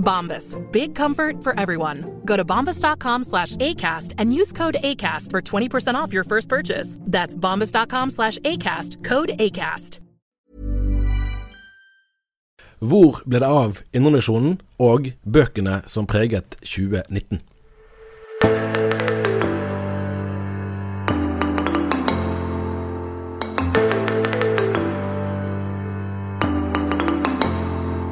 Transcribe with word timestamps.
Bombas. 0.00 0.56
Big 0.72 0.96
comfort 0.96 1.44
for 1.44 1.58
everyone. 1.60 2.22
Go 2.24 2.36
to 2.36 2.44
bombas.com 2.44 3.24
slash 3.24 3.56
ACAST 3.56 4.14
and 4.18 4.34
use 4.34 4.52
code 4.52 4.78
ACAST 4.82 5.30
for 5.30 5.40
20% 5.40 5.94
off 5.94 6.12
your 6.12 6.24
first 6.24 6.48
purchase. 6.48 6.98
That's 7.02 7.36
bombas.com 7.36 8.10
slash 8.10 8.38
ACAST. 8.38 9.04
Code 9.04 9.30
ACAST. 9.38 10.00
Hvor 12.80 13.18
ble 13.28 13.42
det 13.42 13.48
av 13.48 13.82
Indremisjonen 13.92 14.54
og 14.80 15.10
bøkene 15.28 15.82
som 15.92 16.06
preget 16.08 16.56
2019? 16.64 17.42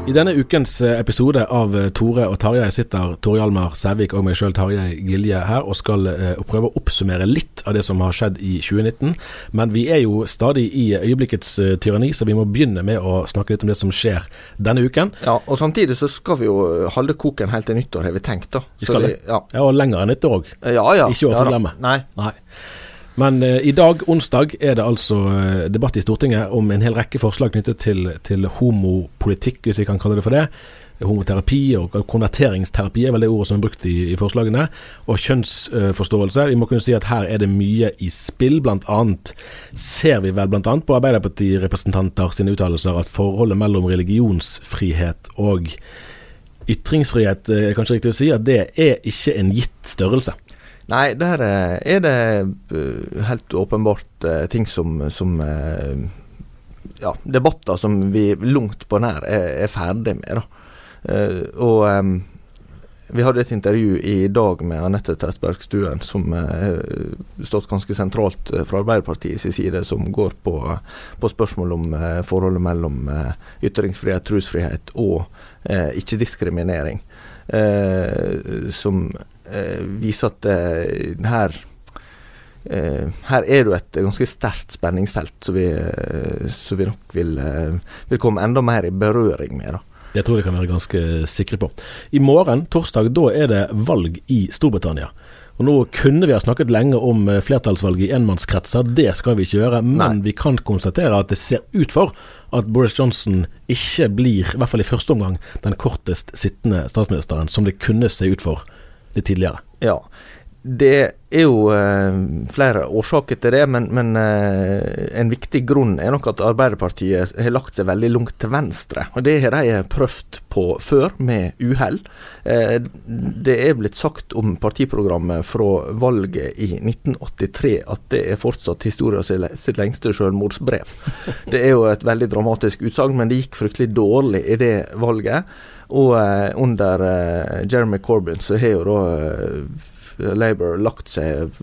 I 0.08 0.12
denne 0.16 0.32
ukens 0.40 0.78
eh, 0.80 0.94
episode 1.02 1.42
av 1.52 1.74
eh, 1.76 1.88
Tore 1.92 2.24
og 2.30 2.38
Tarjei 2.40 2.70
sitter 2.72 3.10
Tore 3.20 3.42
Hjalmar 3.42 3.74
Sævik 3.76 4.14
og 4.16 4.22
meg 4.24 4.38
sjøl 4.38 4.54
Tarjei 4.56 4.94
Gilje 5.04 5.42
her 5.44 5.66
og 5.68 5.76
skal 5.76 6.06
eh, 6.08 6.38
prøve 6.48 6.70
å 6.70 6.78
oppsummere 6.80 7.26
litt 7.28 7.60
av 7.68 7.76
det 7.76 7.82
som 7.84 8.00
har 8.00 8.14
skjedd 8.16 8.38
i 8.40 8.54
2019. 8.64 9.12
Men 9.58 9.74
vi 9.74 9.82
er 9.92 10.00
jo 10.06 10.22
stadig 10.30 10.64
i 10.72 10.86
øyeblikkets 10.96 11.50
tyranni, 11.84 12.14
så 12.16 12.24
vi 12.24 12.38
må 12.38 12.46
begynne 12.48 12.80
med 12.88 13.04
å 13.04 13.18
snakke 13.28 13.52
litt 13.52 13.66
om 13.66 13.72
det 13.74 13.76
som 13.82 13.92
skjer 13.92 14.24
denne 14.56 14.86
uken. 14.88 15.12
Ja, 15.26 15.36
og 15.44 15.60
samtidig 15.60 15.98
så 16.00 16.08
skal 16.08 16.40
vi 16.40 16.48
jo 16.48 16.56
holde 16.94 17.18
koken 17.20 17.52
helt 17.52 17.68
til 17.68 17.76
nyttår, 17.76 18.08
har 18.08 18.16
vi 18.16 18.24
tenkt, 18.24 18.48
da. 18.56 18.64
Vi 18.80 18.88
skal 18.88 19.04
vi- 19.04 19.16
ja. 19.28 19.42
Ja, 19.52 19.66
og 19.66 19.74
lenger 19.76 20.06
enn 20.06 20.14
nyttår 20.14 20.38
òg. 20.38 20.48
ja, 20.72 20.88
ja. 21.02 21.10
Ikke 21.12 21.28
å 21.28 21.34
ja, 21.36 21.42
forglemme. 21.42 21.76
Nei. 21.84 21.98
Nei. 22.16 22.32
Men 23.18 23.42
eh, 23.42 23.60
i 23.66 23.72
dag, 23.74 24.04
onsdag, 24.06 24.54
er 24.60 24.76
det 24.78 24.84
altså 24.86 25.16
eh, 25.32 25.64
debatt 25.74 25.96
i 25.98 26.02
Stortinget 26.04 26.52
om 26.54 26.70
en 26.70 26.84
hel 26.84 26.94
rekke 26.94 27.18
forslag 27.18 27.50
knyttet 27.50 27.80
til, 27.82 28.12
til 28.22 28.46
homopolitikk, 28.60 29.64
hvis 29.66 29.80
vi 29.82 29.86
kan 29.88 29.98
kalle 29.98 30.20
det 30.20 30.26
for 30.26 30.36
det. 30.36 30.44
Homoterapi 31.02 31.60
og 31.78 31.96
konverteringsterapi 32.10 33.06
er 33.06 33.14
vel 33.14 33.26
det 33.26 33.30
ordet 33.30 33.48
som 33.50 33.58
er 33.58 33.64
brukt 33.64 33.86
i, 33.90 33.96
i 34.12 34.18
forslagene. 34.18 34.68
Og 35.10 35.18
kjønnsforståelse. 35.22 36.46
Vi 36.50 36.58
må 36.58 36.66
kunne 36.70 36.82
si 36.82 36.94
at 36.94 37.06
her 37.10 37.26
er 37.26 37.42
det 37.42 37.50
mye 37.50 37.90
i 38.02 38.10
spill. 38.14 38.60
Blant 38.62 38.86
annet 38.90 39.32
ser 39.74 40.22
vi 40.22 40.34
vel 40.34 40.50
blant 40.50 40.70
annet 40.70 40.86
på 40.86 40.98
Arbeiderpartirepresentanter 40.98 42.34
sine 42.34 42.54
uttalelser 42.54 42.98
at 42.98 43.10
forholdet 43.10 43.58
mellom 43.58 43.86
religionsfrihet 43.90 45.34
og 45.38 45.70
ytringsfrihet, 46.68 47.50
eh, 47.50 47.70
er 47.70 47.74
kanskje 47.78 47.98
riktig 47.98 48.12
å 48.12 48.18
si, 48.18 48.30
at 48.34 48.44
det 48.46 48.60
er 48.76 48.98
ikke 49.02 49.38
en 49.38 49.54
gitt 49.54 49.78
størrelse. 49.88 50.34
Nei, 50.88 51.12
der 51.20 51.42
eh, 51.44 51.74
er 51.96 52.00
det 52.00 52.14
eh, 52.72 53.24
helt 53.28 53.54
åpenbart 53.54 54.24
eh, 54.24 54.46
ting 54.48 54.66
som, 54.66 55.02
som 55.12 55.36
Ja, 56.98 57.12
debatter 57.22 57.76
som 57.76 58.00
vi 58.12 58.32
langt 58.40 58.88
på 58.88 58.98
nær 58.98 59.20
er, 59.28 59.50
er 59.64 59.70
ferdig 59.70 60.16
med, 60.18 60.40
da. 60.40 60.46
Og 61.62 61.84
vi 63.14 63.22
hadde 63.22 63.44
et 63.44 63.52
intervju 63.54 64.00
i 64.02 64.16
dag 64.34 64.64
med 64.66 64.82
Anette 64.82 65.14
Trettebergstuen 65.14 66.02
som 66.02 66.32
har 66.34 66.80
stått 67.46 67.68
ganske 67.70 67.94
sentralt 67.94 68.50
fra 68.66 68.80
Arbeiderpartiets 68.82 69.46
side, 69.54 69.84
som 69.86 70.10
går 70.12 70.34
på, 70.42 70.56
på 71.20 71.30
spørsmål 71.30 71.76
om 71.76 71.86
forholdet 72.26 72.64
mellom 72.66 73.06
ytringsfrihet, 73.62 74.26
trosfrihet 74.26 74.92
og 74.98 75.28
ikke-diskriminering. 75.70 76.98
Som 78.74 79.06
viser 80.02 80.32
at 80.32 80.48
eh, 80.50 81.26
her 81.28 81.54
eh, 82.68 83.08
her 83.30 83.44
er 83.46 83.64
det 83.64 83.70
jo 83.70 83.76
et 83.76 84.00
ganske 84.00 84.28
sterkt 84.28 84.76
spenningsfelt 84.76 85.36
som 85.44 85.56
vi, 85.56 85.68
eh, 85.72 86.48
som 86.52 86.80
vi 86.80 86.88
nok 86.90 87.16
vil, 87.16 87.38
eh, 87.38 87.78
vil 88.10 88.22
komme 88.22 88.44
enda 88.44 88.62
mer 88.62 88.84
i 88.84 88.90
berøring 88.90 89.56
med. 89.56 89.72
da. 89.72 89.80
Det 90.14 90.24
tror 90.24 90.38
jeg 90.38 90.44
vi 90.44 90.50
kan 90.50 90.58
være 90.58 90.72
ganske 90.72 91.00
sikre 91.28 91.58
på. 91.58 91.70
I 92.12 92.18
morgen, 92.18 92.66
torsdag, 92.66 93.12
da 93.12 93.28
er 93.28 93.46
det 93.46 93.68
valg 93.72 94.18
i 94.28 94.48
Storbritannia. 94.50 95.10
Og 95.58 95.66
Nå 95.66 95.74
kunne 95.90 96.26
vi 96.26 96.32
ha 96.32 96.38
snakket 96.40 96.70
lenge 96.70 96.96
om 96.96 97.28
eh, 97.28 97.42
flertallsvalg 97.42 98.00
i 98.06 98.12
enmannskretser, 98.14 98.86
det 98.94 99.10
skal 99.18 99.36
vi 99.36 99.46
ikke 99.46 99.58
gjøre. 99.58 99.82
Men 99.82 99.98
Nei. 100.20 100.24
vi 100.30 100.32
kan 100.38 100.58
konstatere 100.58 101.18
at 101.18 101.32
det 101.32 101.38
ser 101.38 101.64
ut 101.74 101.92
for 101.92 102.14
at 102.54 102.70
Boris 102.72 102.96
Johnson 102.98 103.44
ikke 103.68 104.08
blir, 104.08 104.54
i 104.54 104.58
hvert 104.58 104.70
fall 104.70 104.84
i 104.84 104.86
første 104.86 105.12
omgang, 105.12 105.36
den 105.64 105.76
kortest 105.76 106.30
sittende 106.38 106.86
statsministeren, 106.88 107.50
som 107.50 107.66
det 107.66 107.80
kunne 107.82 108.08
se 108.08 108.30
ut 108.30 108.44
for 108.44 108.62
litt 109.18 109.28
tidligere. 109.30 109.62
Ja. 109.84 110.00
Det 110.68 110.96
er 111.30 111.44
jo 111.44 111.68
eh, 111.70 112.16
flere 112.50 112.82
årsaker 112.90 113.38
til 113.40 113.54
det, 113.54 113.62
men, 113.70 113.86
men 113.94 114.16
eh, 114.18 115.06
en 115.20 115.30
viktig 115.30 115.62
grunn 115.68 115.94
er 116.02 116.10
nok 116.12 116.26
at 116.32 116.42
Arbeiderpartiet 116.44 117.36
har 117.38 117.54
lagt 117.54 117.78
seg 117.78 117.86
veldig 117.88 118.10
langt 118.10 118.34
til 118.42 118.50
venstre. 118.52 119.06
Og 119.14 119.24
Det 119.24 119.36
har 119.44 119.54
de 119.54 119.78
prøvd 119.88 120.40
på 120.50 120.64
før, 120.82 121.14
med 121.22 121.62
uhell. 121.62 122.00
Eh, 122.42 122.76
det 123.06 123.56
er 123.68 123.78
blitt 123.78 123.96
sagt 123.96 124.34
om 124.36 124.56
partiprogrammet 124.60 125.46
fra 125.46 125.70
valget 125.94 126.58
i 126.58 126.72
1983 126.80 127.74
at 127.94 128.04
det 128.12 128.24
er 128.34 128.42
fortsatt 128.42 128.88
historien 128.90 129.24
sitt 129.24 129.78
lengste 129.78 130.12
selvmordsbrev. 130.16 130.94
Det 131.48 131.62
er 131.62 131.76
jo 131.76 131.86
et 131.88 132.04
veldig 132.04 132.32
dramatisk 132.34 132.82
utsagn, 132.88 133.16
men 133.16 133.30
det 133.30 133.44
gikk 133.44 133.62
fryktelig 133.62 133.92
dårlig 133.96 134.42
i 134.44 134.58
det 134.60 134.76
valget. 134.98 135.48
Og 135.88 136.18
eh, 136.20 136.50
under 136.54 137.00
eh, 137.00 137.66
Jeremy 137.72 137.98
Corbyn 137.98 138.40
så 138.44 138.58
har 138.60 138.74
jo 138.76 138.84
da 138.84 138.98
eh, 139.16 139.62
Labour 140.18 140.78
lagt 140.82 141.10
seg 141.12 141.54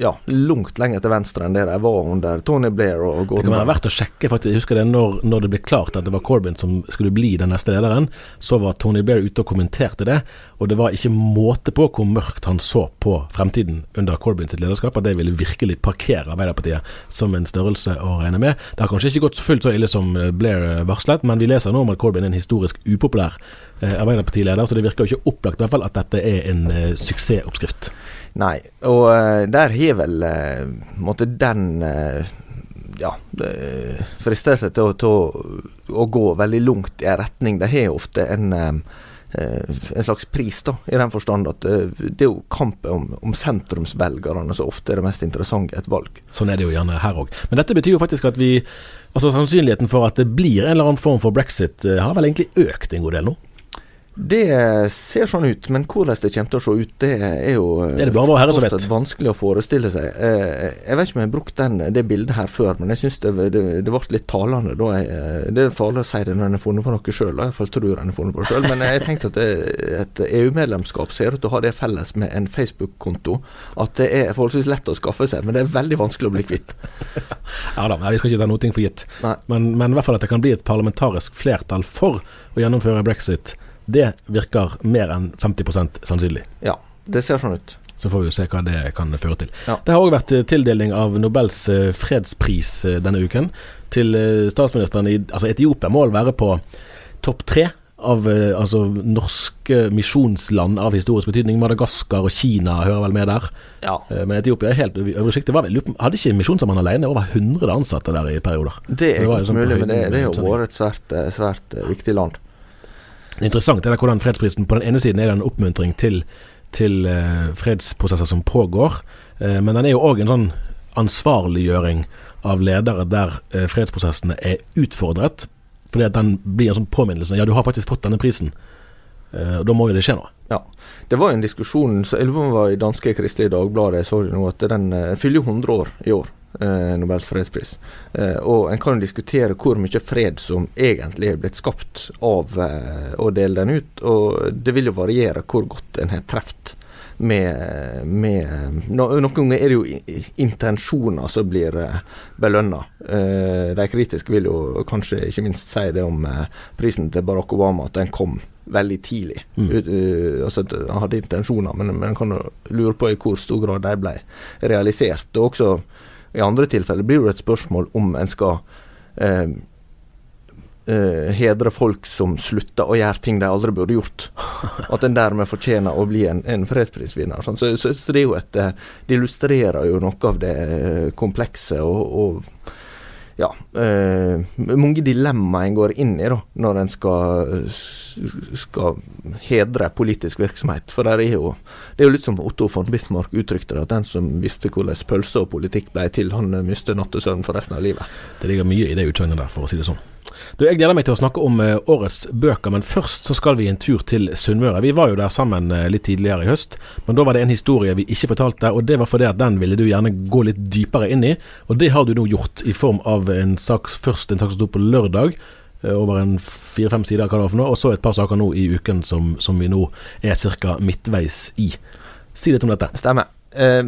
ja, 0.00 0.12
langt 0.26 0.78
lenger 0.80 1.02
til 1.02 1.12
venstre 1.12 1.46
enn 1.46 1.56
det 1.56 1.66
de 1.68 1.76
var 1.82 2.10
under 2.10 2.42
Tony 2.46 2.70
Blair 2.74 3.02
og 3.06 3.30
Det 3.30 3.44
kan 3.46 3.54
være 3.54 3.68
verdt 3.70 3.88
å 3.88 3.92
sjekke, 3.92 4.30
faktisk. 4.30 4.50
Jeg 4.50 4.62
husker 4.62 4.80
det 4.80 4.86
når, 4.88 5.20
når 5.26 5.44
det 5.44 5.50
ble 5.54 5.60
klart 5.62 5.98
at 5.98 6.06
det 6.06 6.14
var 6.14 6.24
Corbyn 6.26 6.58
som 6.58 6.80
skulle 6.90 7.12
bli 7.14 7.34
den 7.40 7.52
neste 7.54 7.74
lederen. 7.74 8.08
Så 8.42 8.58
var 8.62 8.76
Tony 8.82 9.04
Blair 9.06 9.24
ute 9.24 9.44
og 9.44 9.50
kommenterte 9.52 10.06
det, 10.08 10.20
og 10.58 10.70
det 10.70 10.78
var 10.80 10.94
ikke 10.96 11.12
måte 11.14 11.74
på 11.74 11.88
hvor 11.94 12.08
mørkt 12.08 12.48
han 12.50 12.60
så 12.62 12.86
på 13.04 13.16
fremtiden 13.34 13.84
under 14.00 14.18
Corbyn 14.20 14.50
sitt 14.50 14.62
lederskap, 14.62 14.96
at 14.98 15.06
det 15.06 15.16
ville 15.18 15.34
virkelig 15.38 15.78
parkere 15.84 16.34
Arbeiderpartiet 16.34 16.94
som 17.12 17.34
en 17.36 17.46
størrelse 17.48 17.96
å 18.00 18.18
regne 18.22 18.40
med. 18.42 18.58
Det 18.74 18.84
har 18.84 18.90
kanskje 18.92 19.12
ikke 19.12 19.28
gått 19.28 19.42
fullt 19.42 19.66
så 19.66 19.74
ille 19.74 19.90
som 19.90 20.14
Blair 20.38 20.82
varslet, 20.88 21.24
men 21.26 21.40
vi 21.42 21.50
leser 21.50 21.74
nå 21.74 21.84
om 21.84 21.94
at 21.94 22.00
Corbyn 22.02 22.26
er 22.26 22.32
en 22.32 22.36
historisk 22.38 22.80
upopulær 22.88 23.38
Arbeiderpartileder, 23.98 24.66
så 24.66 24.74
det 24.78 24.84
virker 24.86 25.04
jo 25.06 25.16
ikke 25.18 25.30
opplagt 25.32 25.60
i 25.60 25.64
hvert 25.64 25.74
fall 25.76 25.86
at 25.86 25.96
dette 26.00 26.20
er 26.24 26.50
en 26.52 26.64
eh, 26.72 26.92
suksessoppskrift. 26.98 27.90
Nei, 28.40 28.56
og 28.90 29.04
eh, 29.12 29.44
der 29.52 29.74
har 29.76 29.98
vel 30.00 30.22
eh, 30.26 30.64
måtte 30.98 31.28
den 31.38 31.82
eh, 31.86 32.32
ja, 33.00 33.12
fristelsen 34.22 34.70
til, 34.74 34.90
å- 34.92 34.98
til 34.98 35.94
å, 35.94 36.06
gå 36.10 36.26
veldig 36.38 36.60
langt 36.66 37.02
i 37.02 37.08
en 37.10 37.18
retning. 37.22 37.58
De 37.62 37.68
har 37.70 37.90
ofte 37.94 38.26
en, 38.30 38.52
eh, 38.52 38.74
en 39.96 40.06
slags 40.06 40.26
pris, 40.30 40.62
da, 40.66 40.76
i 40.86 40.98
den 41.00 41.10
forstand 41.10 41.48
at 41.50 41.60
det 41.66 42.22
er 42.22 42.28
jo 42.28 42.42
kampen 42.54 42.90
om, 42.94 43.06
om 43.22 43.34
sentrumsvelgerne 43.34 44.54
som 44.54 44.70
ofte 44.70 44.94
er 44.94 45.00
det 45.02 45.06
mest 45.08 45.24
interessante 45.26 45.74
i 45.74 45.80
et 45.82 45.90
valg. 45.90 46.22
Sånn 46.34 46.50
er 46.54 46.60
det 46.60 46.68
jo 46.68 46.74
gjerne 46.74 47.00
her 47.02 47.18
òg. 47.24 47.32
Men 47.50 47.58
dette 47.62 47.74
betyr 47.78 47.96
jo 47.96 48.02
faktisk 48.02 48.30
at 48.30 48.38
vi 48.40 48.56
Altså 49.14 49.28
Sannsynligheten 49.30 49.86
for 49.86 50.02
at 50.08 50.16
det 50.18 50.24
blir 50.34 50.64
en 50.64 50.72
eller 50.72 50.88
annen 50.88 50.98
form 50.98 51.20
for 51.22 51.30
brexit, 51.30 51.84
har 51.86 52.16
vel 52.16 52.24
egentlig 52.26 52.48
økt 52.64 52.96
en 52.96 53.04
god 53.04 53.14
del 53.14 53.28
nå? 53.28 53.34
Det 54.14 54.46
ser 54.94 55.26
sånn 55.26 55.42
ut, 55.48 55.66
men 55.74 55.84
hvordan 55.90 56.14
det 56.22 56.28
kommer 56.30 56.50
til 56.52 56.60
å 56.60 56.62
se 56.62 56.74
ut, 56.84 56.90
det 57.02 57.10
er 57.18 57.56
jo 57.56 57.64
det 57.82 58.04
er 58.04 58.12
det 58.12 58.14
fortsatt 58.14 58.84
vanskelig 58.86 59.32
å 59.32 59.34
forestille 59.34 59.90
seg. 59.90 60.06
Eh, 60.14 60.76
jeg 60.86 60.98
vet 61.00 61.08
ikke 61.10 61.18
om 61.18 61.22
jeg 61.22 61.26
har 61.26 61.32
brukt 61.32 61.56
den, 61.58 61.80
det 61.96 62.04
bildet 62.06 62.36
her 62.36 62.46
før, 62.46 62.78
men 62.78 62.92
jeg 62.94 63.00
syns 63.02 63.18
det, 63.24 63.32
det, 63.56 63.62
det, 63.82 63.90
ble 63.90 64.14
litt 64.14 64.28
talende. 64.30 64.76
Eh, 65.00 65.48
det 65.50 65.64
er 65.66 65.74
farlig 65.74 66.04
å 66.04 66.06
si 66.06 66.20
det 66.28 66.36
når 66.38 66.46
en 66.46 66.58
har 66.58 66.62
funnet 66.62 66.86
på 66.86 66.94
noe 66.94 67.16
sjøl, 67.18 67.42
iallfall 67.42 67.72
tror 67.74 68.04
en 68.04 68.12
har 68.12 68.18
funnet 68.20 68.36
på 68.36 68.44
det 68.44 68.52
sjøl. 68.52 68.68
Men 68.70 68.86
jeg 68.86 69.02
tenkte 69.08 69.32
at 69.32 69.40
det, 69.40 69.48
et 70.04 70.22
EU-medlemskap 70.28 71.16
ser 71.16 71.34
ut 71.34 71.42
til 71.42 71.50
å 71.50 71.56
ha 71.56 71.64
det 71.66 71.74
felles 71.74 72.14
med 72.14 72.30
en 72.38 72.46
Facebook-konto, 72.54 73.40
at 73.82 73.98
det 73.98 74.08
er 74.20 74.30
forholdsvis 74.30 74.70
lett 74.70 74.94
å 74.94 74.96
skaffe 75.00 75.26
seg, 75.34 75.42
men 75.42 75.58
det 75.58 75.64
er 75.64 75.74
veldig 75.74 75.98
vanskelig 76.04 76.30
å 76.30 76.36
bli 76.38 76.46
kvitt. 76.52 76.76
ja 77.80 77.90
da, 77.90 77.98
vi 77.98 78.22
skal 78.22 78.30
ikke 78.30 78.44
ta 78.46 78.50
noe 78.52 78.62
for 78.70 78.86
gitt. 78.86 79.08
Men, 79.50 79.72
men 79.74 79.90
i 79.90 79.98
hvert 79.98 80.06
fall 80.06 80.22
at 80.22 80.22
det 80.22 80.30
kan 80.30 80.44
bli 80.44 80.54
et 80.54 80.66
parlamentarisk 80.66 81.34
flertall 81.34 81.82
for 81.82 82.22
å 82.22 82.62
gjennomføre 82.62 83.02
brexit 83.02 83.56
det 83.86 84.12
virker 84.26 84.78
mer 84.82 85.12
enn 85.12 85.30
50% 85.40 86.04
sannsynlig. 86.08 86.44
Ja, 86.64 86.78
det 87.04 87.24
ser 87.26 87.40
sånn 87.42 87.58
ut. 87.58 87.76
Så 87.96 88.10
får 88.10 88.24
vi 88.24 88.30
jo 88.30 88.34
se 88.34 88.48
hva 88.50 88.62
det 88.66 88.80
kan 88.96 89.14
føre 89.20 89.38
til. 89.44 89.52
Ja. 89.68 89.78
Det 89.84 89.94
har 89.94 90.02
òg 90.02 90.12
vært 90.16 90.34
eh, 90.34 90.42
tildeling 90.50 90.92
av 90.96 91.14
Nobels 91.20 91.62
eh, 91.70 91.92
fredspris 91.94 92.74
eh, 92.90 92.98
denne 93.02 93.22
uken 93.22 93.52
til 93.94 94.10
statsministeren 94.50 95.06
i 95.06 95.20
altså 95.22 95.46
Etiopia 95.46 95.86
må 95.92 96.00
vel 96.02 96.14
være 96.16 96.32
på 96.34 96.48
topp 97.22 97.44
tre 97.46 97.68
av 98.04 98.26
altså, 98.26 98.80
norske 98.90 99.84
misjonsland 99.94 100.80
av 100.82 100.96
historisk 100.98 101.30
betydning. 101.30 101.60
Madagaskar 101.62 102.26
og 102.26 102.34
Kina 102.34 102.80
hører 102.82 103.04
vel 103.04 103.14
med 103.14 103.30
der. 103.30 103.46
Ja. 103.84 103.94
Men 104.10 104.34
Etiopia 104.40 104.72
er 104.72 104.80
helt 104.80 104.98
øvre 104.98 105.32
sjiktet. 105.32 105.54
Hadde 105.54 106.18
ikke 106.18 106.34
Misjonssambandet 106.36 106.82
alene 106.82 107.08
over 107.08 107.30
100 107.30 107.70
ansatte 107.70 108.12
der 108.12 108.32
i 108.34 108.42
perioder? 108.44 108.82
Det 108.90 109.12
er 109.14 109.28
ikke 109.28 109.46
sånn 109.46 109.60
mulig, 109.62 109.78
men 109.84 109.94
det, 109.94 110.00
det 110.10 110.24
er 110.24 110.26
jo 110.26 110.58
et 110.58 110.74
svært, 110.74 111.16
svært 111.38 111.78
viktig 111.86 112.18
land. 112.18 112.42
Det 113.38 113.48
interessant 113.48 113.86
er 113.86 113.96
hvordan 113.98 114.22
fredsprisen 114.22 114.68
på 114.68 114.78
den 114.78 114.88
ene 114.88 115.00
siden 115.02 115.20
er 115.22 115.30
det 115.30 115.38
en 115.38 115.46
oppmuntring 115.46 115.94
til, 115.98 116.20
til 116.74 117.02
uh, 117.08 117.50
fredsprosesser 117.58 118.28
som 118.30 118.44
pågår, 118.46 119.00
uh, 119.42 119.58
men 119.58 119.74
den 119.74 119.88
er 119.88 119.94
jo 119.96 120.04
òg 120.06 120.22
en 120.22 120.30
sånn 120.30 120.46
ansvarliggjøring 121.00 122.04
av 122.46 122.62
ledere 122.62 123.06
der 123.10 123.34
uh, 123.56 123.64
fredsprosessene 123.70 124.38
er 124.38 124.62
utfordret. 124.78 125.48
Fordi 125.94 126.06
at 126.06 126.14
den 126.14 126.36
blir 126.42 126.72
en 126.72 126.82
sånn 126.82 126.92
påminnelse. 126.94 127.36
Ja, 127.38 127.46
du 127.46 127.54
har 127.54 127.66
faktisk 127.66 127.90
fått 127.90 128.02
denne 128.02 128.18
prisen. 128.18 128.50
da 129.34 129.74
må 129.74 129.88
jo 129.88 129.94
det 129.94 130.02
skje 130.02 130.16
noe. 130.18 130.30
Ja. 130.50 130.58
Det 131.08 131.16
var 131.16 131.32
en 131.32 131.42
diskusjon 131.42 132.04
så 132.04 132.18
Jeg 132.20 132.30
var 132.34 132.70
i 132.70 132.78
danske 132.78 133.14
Kristelige 133.14 133.52
Dagbladet, 133.54 134.02
jeg 134.02 134.08
så 134.08 134.22
det 134.22 134.34
nå, 134.34 134.46
at 134.48 134.64
den 134.70 135.16
fyller 135.18 135.40
100 135.46 135.72
år 135.72 135.92
i 136.04 136.12
år 136.12 136.26
eh, 136.26 136.43
Nobels 136.60 137.26
fredspris. 137.26 137.78
Eh, 138.12 138.36
og 138.36 138.70
en 138.72 138.78
kan 138.78 138.96
jo 138.96 139.04
diskutere 139.04 139.56
hvor 139.58 139.80
mye 139.80 140.02
fred 140.04 140.38
som 140.42 140.68
egentlig 140.76 141.32
er 141.32 141.42
blitt 141.42 141.58
skapt 141.58 142.08
av 142.22 142.54
eh, 142.62 143.12
å 143.18 143.30
dele 143.34 143.64
den 143.64 143.80
ut, 143.80 144.04
og 144.06 144.54
det 144.54 144.74
vil 144.76 144.90
jo 144.90 144.98
variere 145.00 145.44
hvor 145.46 145.66
godt 145.76 146.02
en 146.02 146.14
har 146.14 146.24
truffet 146.30 146.76
med, 147.16 148.06
med 148.06 148.80
no, 148.90 149.06
Noen 149.06 149.34
ganger 149.34 149.60
er 149.60 149.70
det 149.70 149.76
jo 149.76 150.24
intensjoner 150.42 151.30
som 151.30 151.46
blir 151.50 151.76
eh, 151.78 152.00
belønna. 152.42 152.80
Eh, 153.06 153.70
de 153.78 153.86
kritiske 153.90 154.34
vil 154.34 154.48
jo 154.50 154.86
kanskje 154.88 155.24
ikke 155.28 155.46
minst 155.46 155.70
si 155.70 155.84
det 155.94 156.02
om 156.02 156.26
prisen 156.78 157.10
til 157.14 157.26
Barack 157.26 157.54
Obama, 157.54 157.86
at 157.86 157.98
den 157.98 158.10
kom 158.14 158.40
veldig 158.64 158.98
tidlig. 159.04 159.44
Mm. 159.56 159.68
Uh, 159.70 160.44
altså 160.44 160.64
Han 160.72 161.02
hadde 161.02 161.20
intensjoner, 161.20 161.76
men, 161.76 162.02
en 162.02 162.16
kan 162.16 162.32
lure 162.70 162.96
på 162.96 163.12
i 163.12 163.18
hvor 163.20 163.36
stor 163.38 163.60
grad 163.60 163.84
de 163.84 163.94
ble 164.00 164.14
realisert. 164.64 165.28
Og 165.36 165.52
også 165.52 165.70
i 166.34 166.42
andre 166.42 166.66
tilfeller 166.70 167.06
blir 167.06 167.22
det 167.24 167.36
et 167.36 167.44
spørsmål 167.44 167.88
om 167.94 168.14
en 168.18 168.30
skal 168.30 168.58
eh, 169.16 169.54
eh, 170.86 171.32
hedre 171.38 171.70
folk 171.74 172.06
som 172.08 172.36
slutter 172.40 172.90
å 172.90 172.96
gjøre 172.98 173.22
ting 173.24 173.40
de 173.40 173.48
aldri 173.48 173.74
burde 173.74 173.96
gjort. 173.96 174.28
At 174.94 175.06
en 175.06 175.16
dermed 175.16 175.48
fortjener 175.50 175.96
å 175.96 176.06
bli 176.10 176.26
en, 176.30 176.42
en 176.46 176.66
fredsprisvinner. 176.68 177.44
Sånn. 177.44 177.58
Så, 177.60 177.74
så, 177.80 177.94
så, 177.94 178.12
det 178.12 178.24
er 178.24 178.26
jo 178.28 178.38
et 178.38 178.60
eh, 178.60 178.72
Det 179.06 179.18
illustrerer 179.18 179.90
jo 179.90 180.00
noe 180.02 180.30
av 180.30 180.40
det 180.42 180.54
eh, 180.64 181.12
komplekse 181.16 181.80
og, 181.84 182.18
og 182.24 182.74
ja, 183.40 183.50
eh, 183.80 184.44
mange 184.56 185.02
dilemmaer 185.02 185.68
en 185.68 185.76
går 185.78 185.94
inn 185.98 186.14
i 186.20 186.30
da, 186.30 186.38
når 186.54 186.80
en 186.84 186.90
skal, 186.92 187.64
skal 188.54 189.00
hedre 189.48 189.90
politisk 189.96 190.42
virksomhet. 190.44 190.94
For 190.94 191.10
er, 191.10 191.24
jo, 191.26 191.54
det 191.96 192.04
er 192.04 192.10
jo 192.10 192.14
litt 192.14 192.26
som 192.26 192.38
Otto 192.38 192.70
von 192.70 192.90
Bismarck 192.90 193.34
uttrykte 193.34 193.74
det, 193.74 193.86
at 193.88 193.94
den 193.96 194.06
som 194.08 194.30
visste 194.44 194.70
hvordan 194.70 195.06
pølse 195.10 195.42
og 195.42 195.50
politikk 195.56 195.90
ble 195.96 196.06
til, 196.14 196.30
han 196.36 196.54
mistet 196.66 196.98
nattesøvn 197.00 197.42
for 197.46 197.58
resten 197.58 197.78
av 197.78 197.86
livet. 197.86 198.18
Det 198.40 198.50
ligger 198.50 198.68
mye 198.68 198.90
i 198.90 198.98
det 198.98 199.08
utsagnet 199.10 199.40
der, 199.40 199.50
for 199.50 199.66
å 199.66 199.70
si 199.70 199.80
det 199.80 199.88
sånn. 199.90 200.02
Du, 200.56 200.64
Jeg 200.64 200.78
gleder 200.78 200.94
meg 200.96 201.06
til 201.06 201.14
å 201.14 201.18
snakke 201.18 201.42
om 201.42 201.58
uh, 201.62 201.76
årets 201.90 202.24
bøker, 202.30 202.72
men 202.74 202.84
først 202.86 203.28
så 203.28 203.36
skal 203.36 203.58
vi 203.58 203.68
en 203.70 203.80
tur 203.80 204.04
til 204.06 204.30
Sunnmøre. 204.38 204.82
Vi 204.84 204.94
var 204.96 205.10
jo 205.10 205.18
der 205.18 205.32
sammen 205.32 205.72
uh, 205.74 205.86
litt 205.90 206.06
tidligere 206.08 206.46
i 206.46 206.50
høst, 206.50 206.78
men 207.06 207.18
da 207.18 207.26
var 207.26 207.36
det 207.36 207.44
en 207.44 207.52
historie 207.52 207.96
vi 207.98 208.06
ikke 208.10 208.30
fortalte, 208.34 208.72
og 208.72 208.86
det 208.88 208.98
var 209.00 209.10
fordi 209.10 209.28
at 209.28 209.40
den 209.40 209.58
ville 209.62 209.78
du 209.78 209.84
gjerne 209.86 210.14
gå 210.30 210.44
litt 210.48 210.62
dypere 210.72 211.10
inn 211.12 211.26
i. 211.26 211.34
Og 211.68 211.80
det 211.82 211.92
har 211.94 212.06
du 212.06 212.14
nå 212.16 212.26
gjort, 212.30 212.64
i 212.64 212.74
form 212.76 213.02
av 213.08 213.30
en 213.32 213.58
sak, 213.60 213.90
først 213.90 214.32
en 214.32 214.42
sak 214.42 214.54
som 214.54 214.60
sto 214.62 214.70
på 214.74 214.82
lørdag, 214.82 215.36
uh, 215.84 215.92
over 215.94 216.22
en 216.22 216.38
fire-fem 216.40 217.06
sider, 217.08 217.26
hva 217.28 217.38
det 217.38 217.48
var 217.48 217.54
for 217.54 217.62
noe, 217.62 217.74
og 217.74 217.80
så 217.80 217.94
et 217.94 218.04
par 218.04 218.16
saker 218.16 218.40
nå 218.40 218.52
i 218.58 218.68
uken 218.78 219.04
som, 219.06 219.34
som 219.42 219.60
vi 219.60 219.70
nå 219.72 219.88
er 220.22 220.38
ca. 220.60 220.78
midtveis 220.80 221.48
i. 221.62 221.72
Si 222.34 222.54
litt 222.54 222.64
om 222.66 222.72
dette. 222.74 222.90
Stemmer. 222.98 223.30
Eh, 223.54 223.86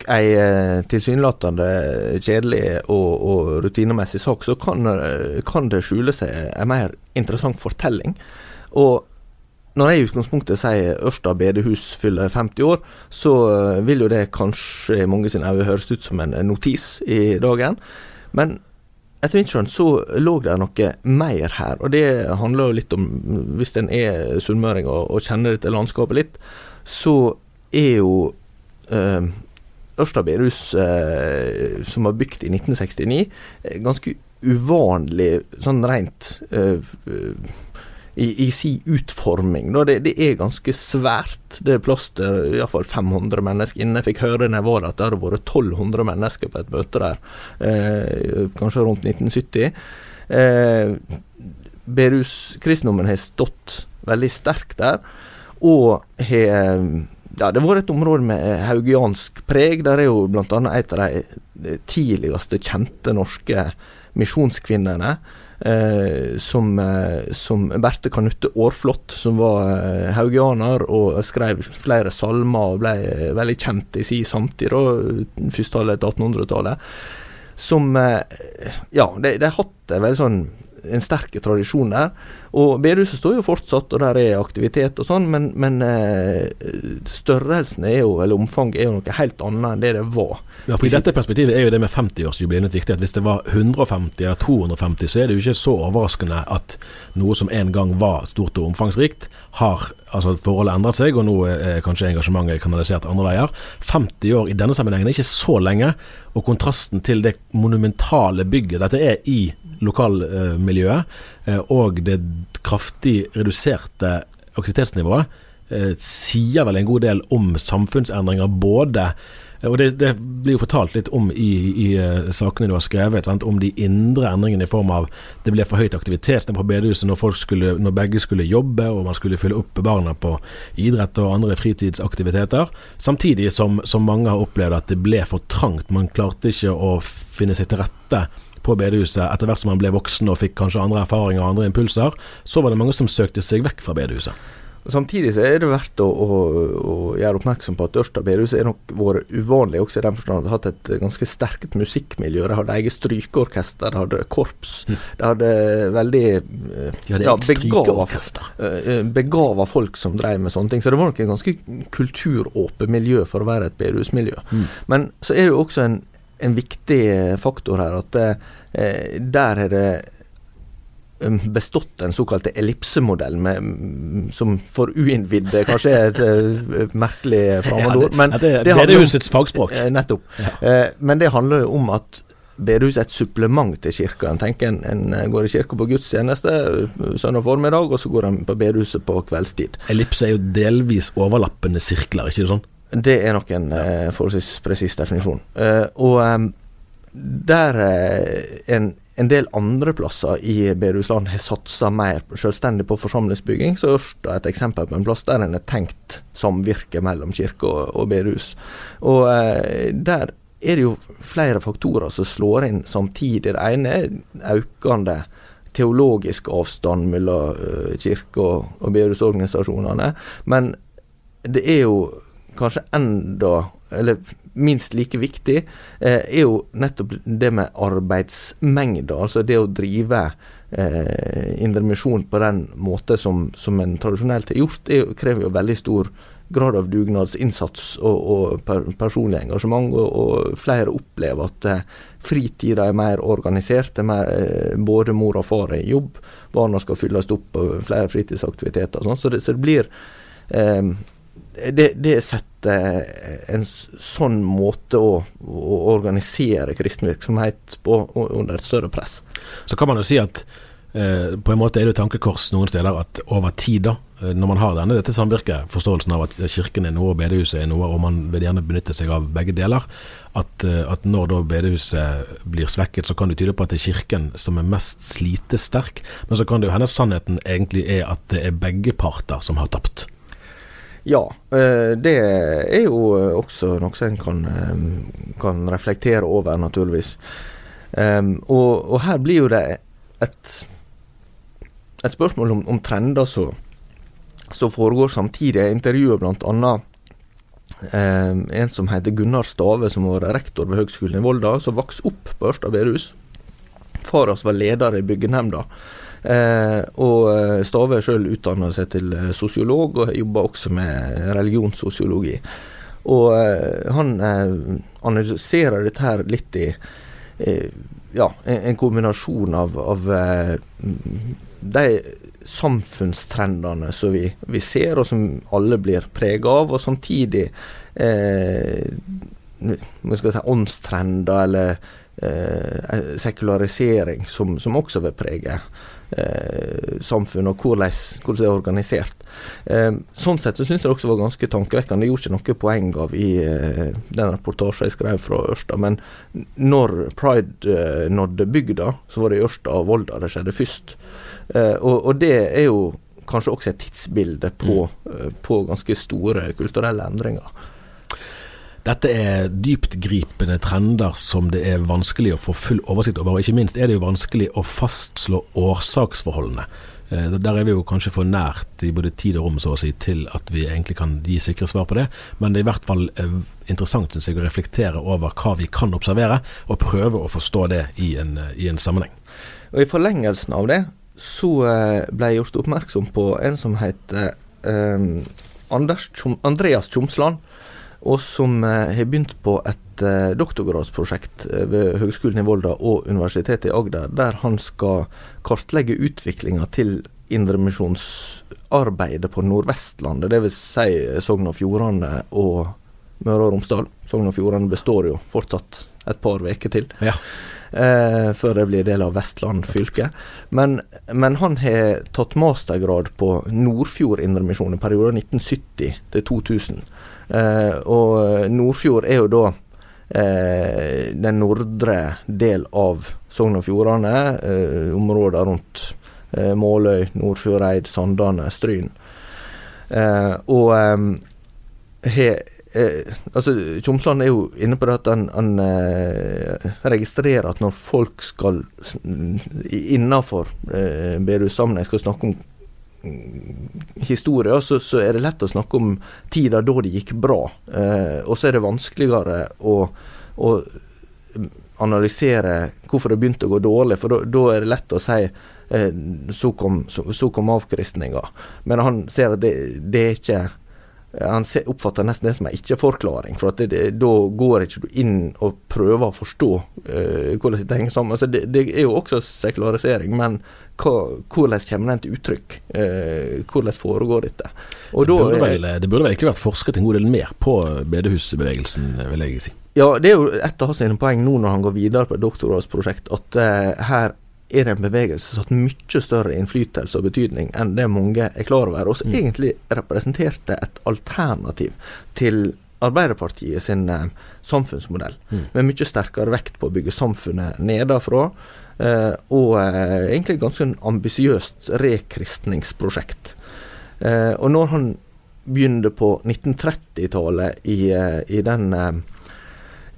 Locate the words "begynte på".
505.44-506.06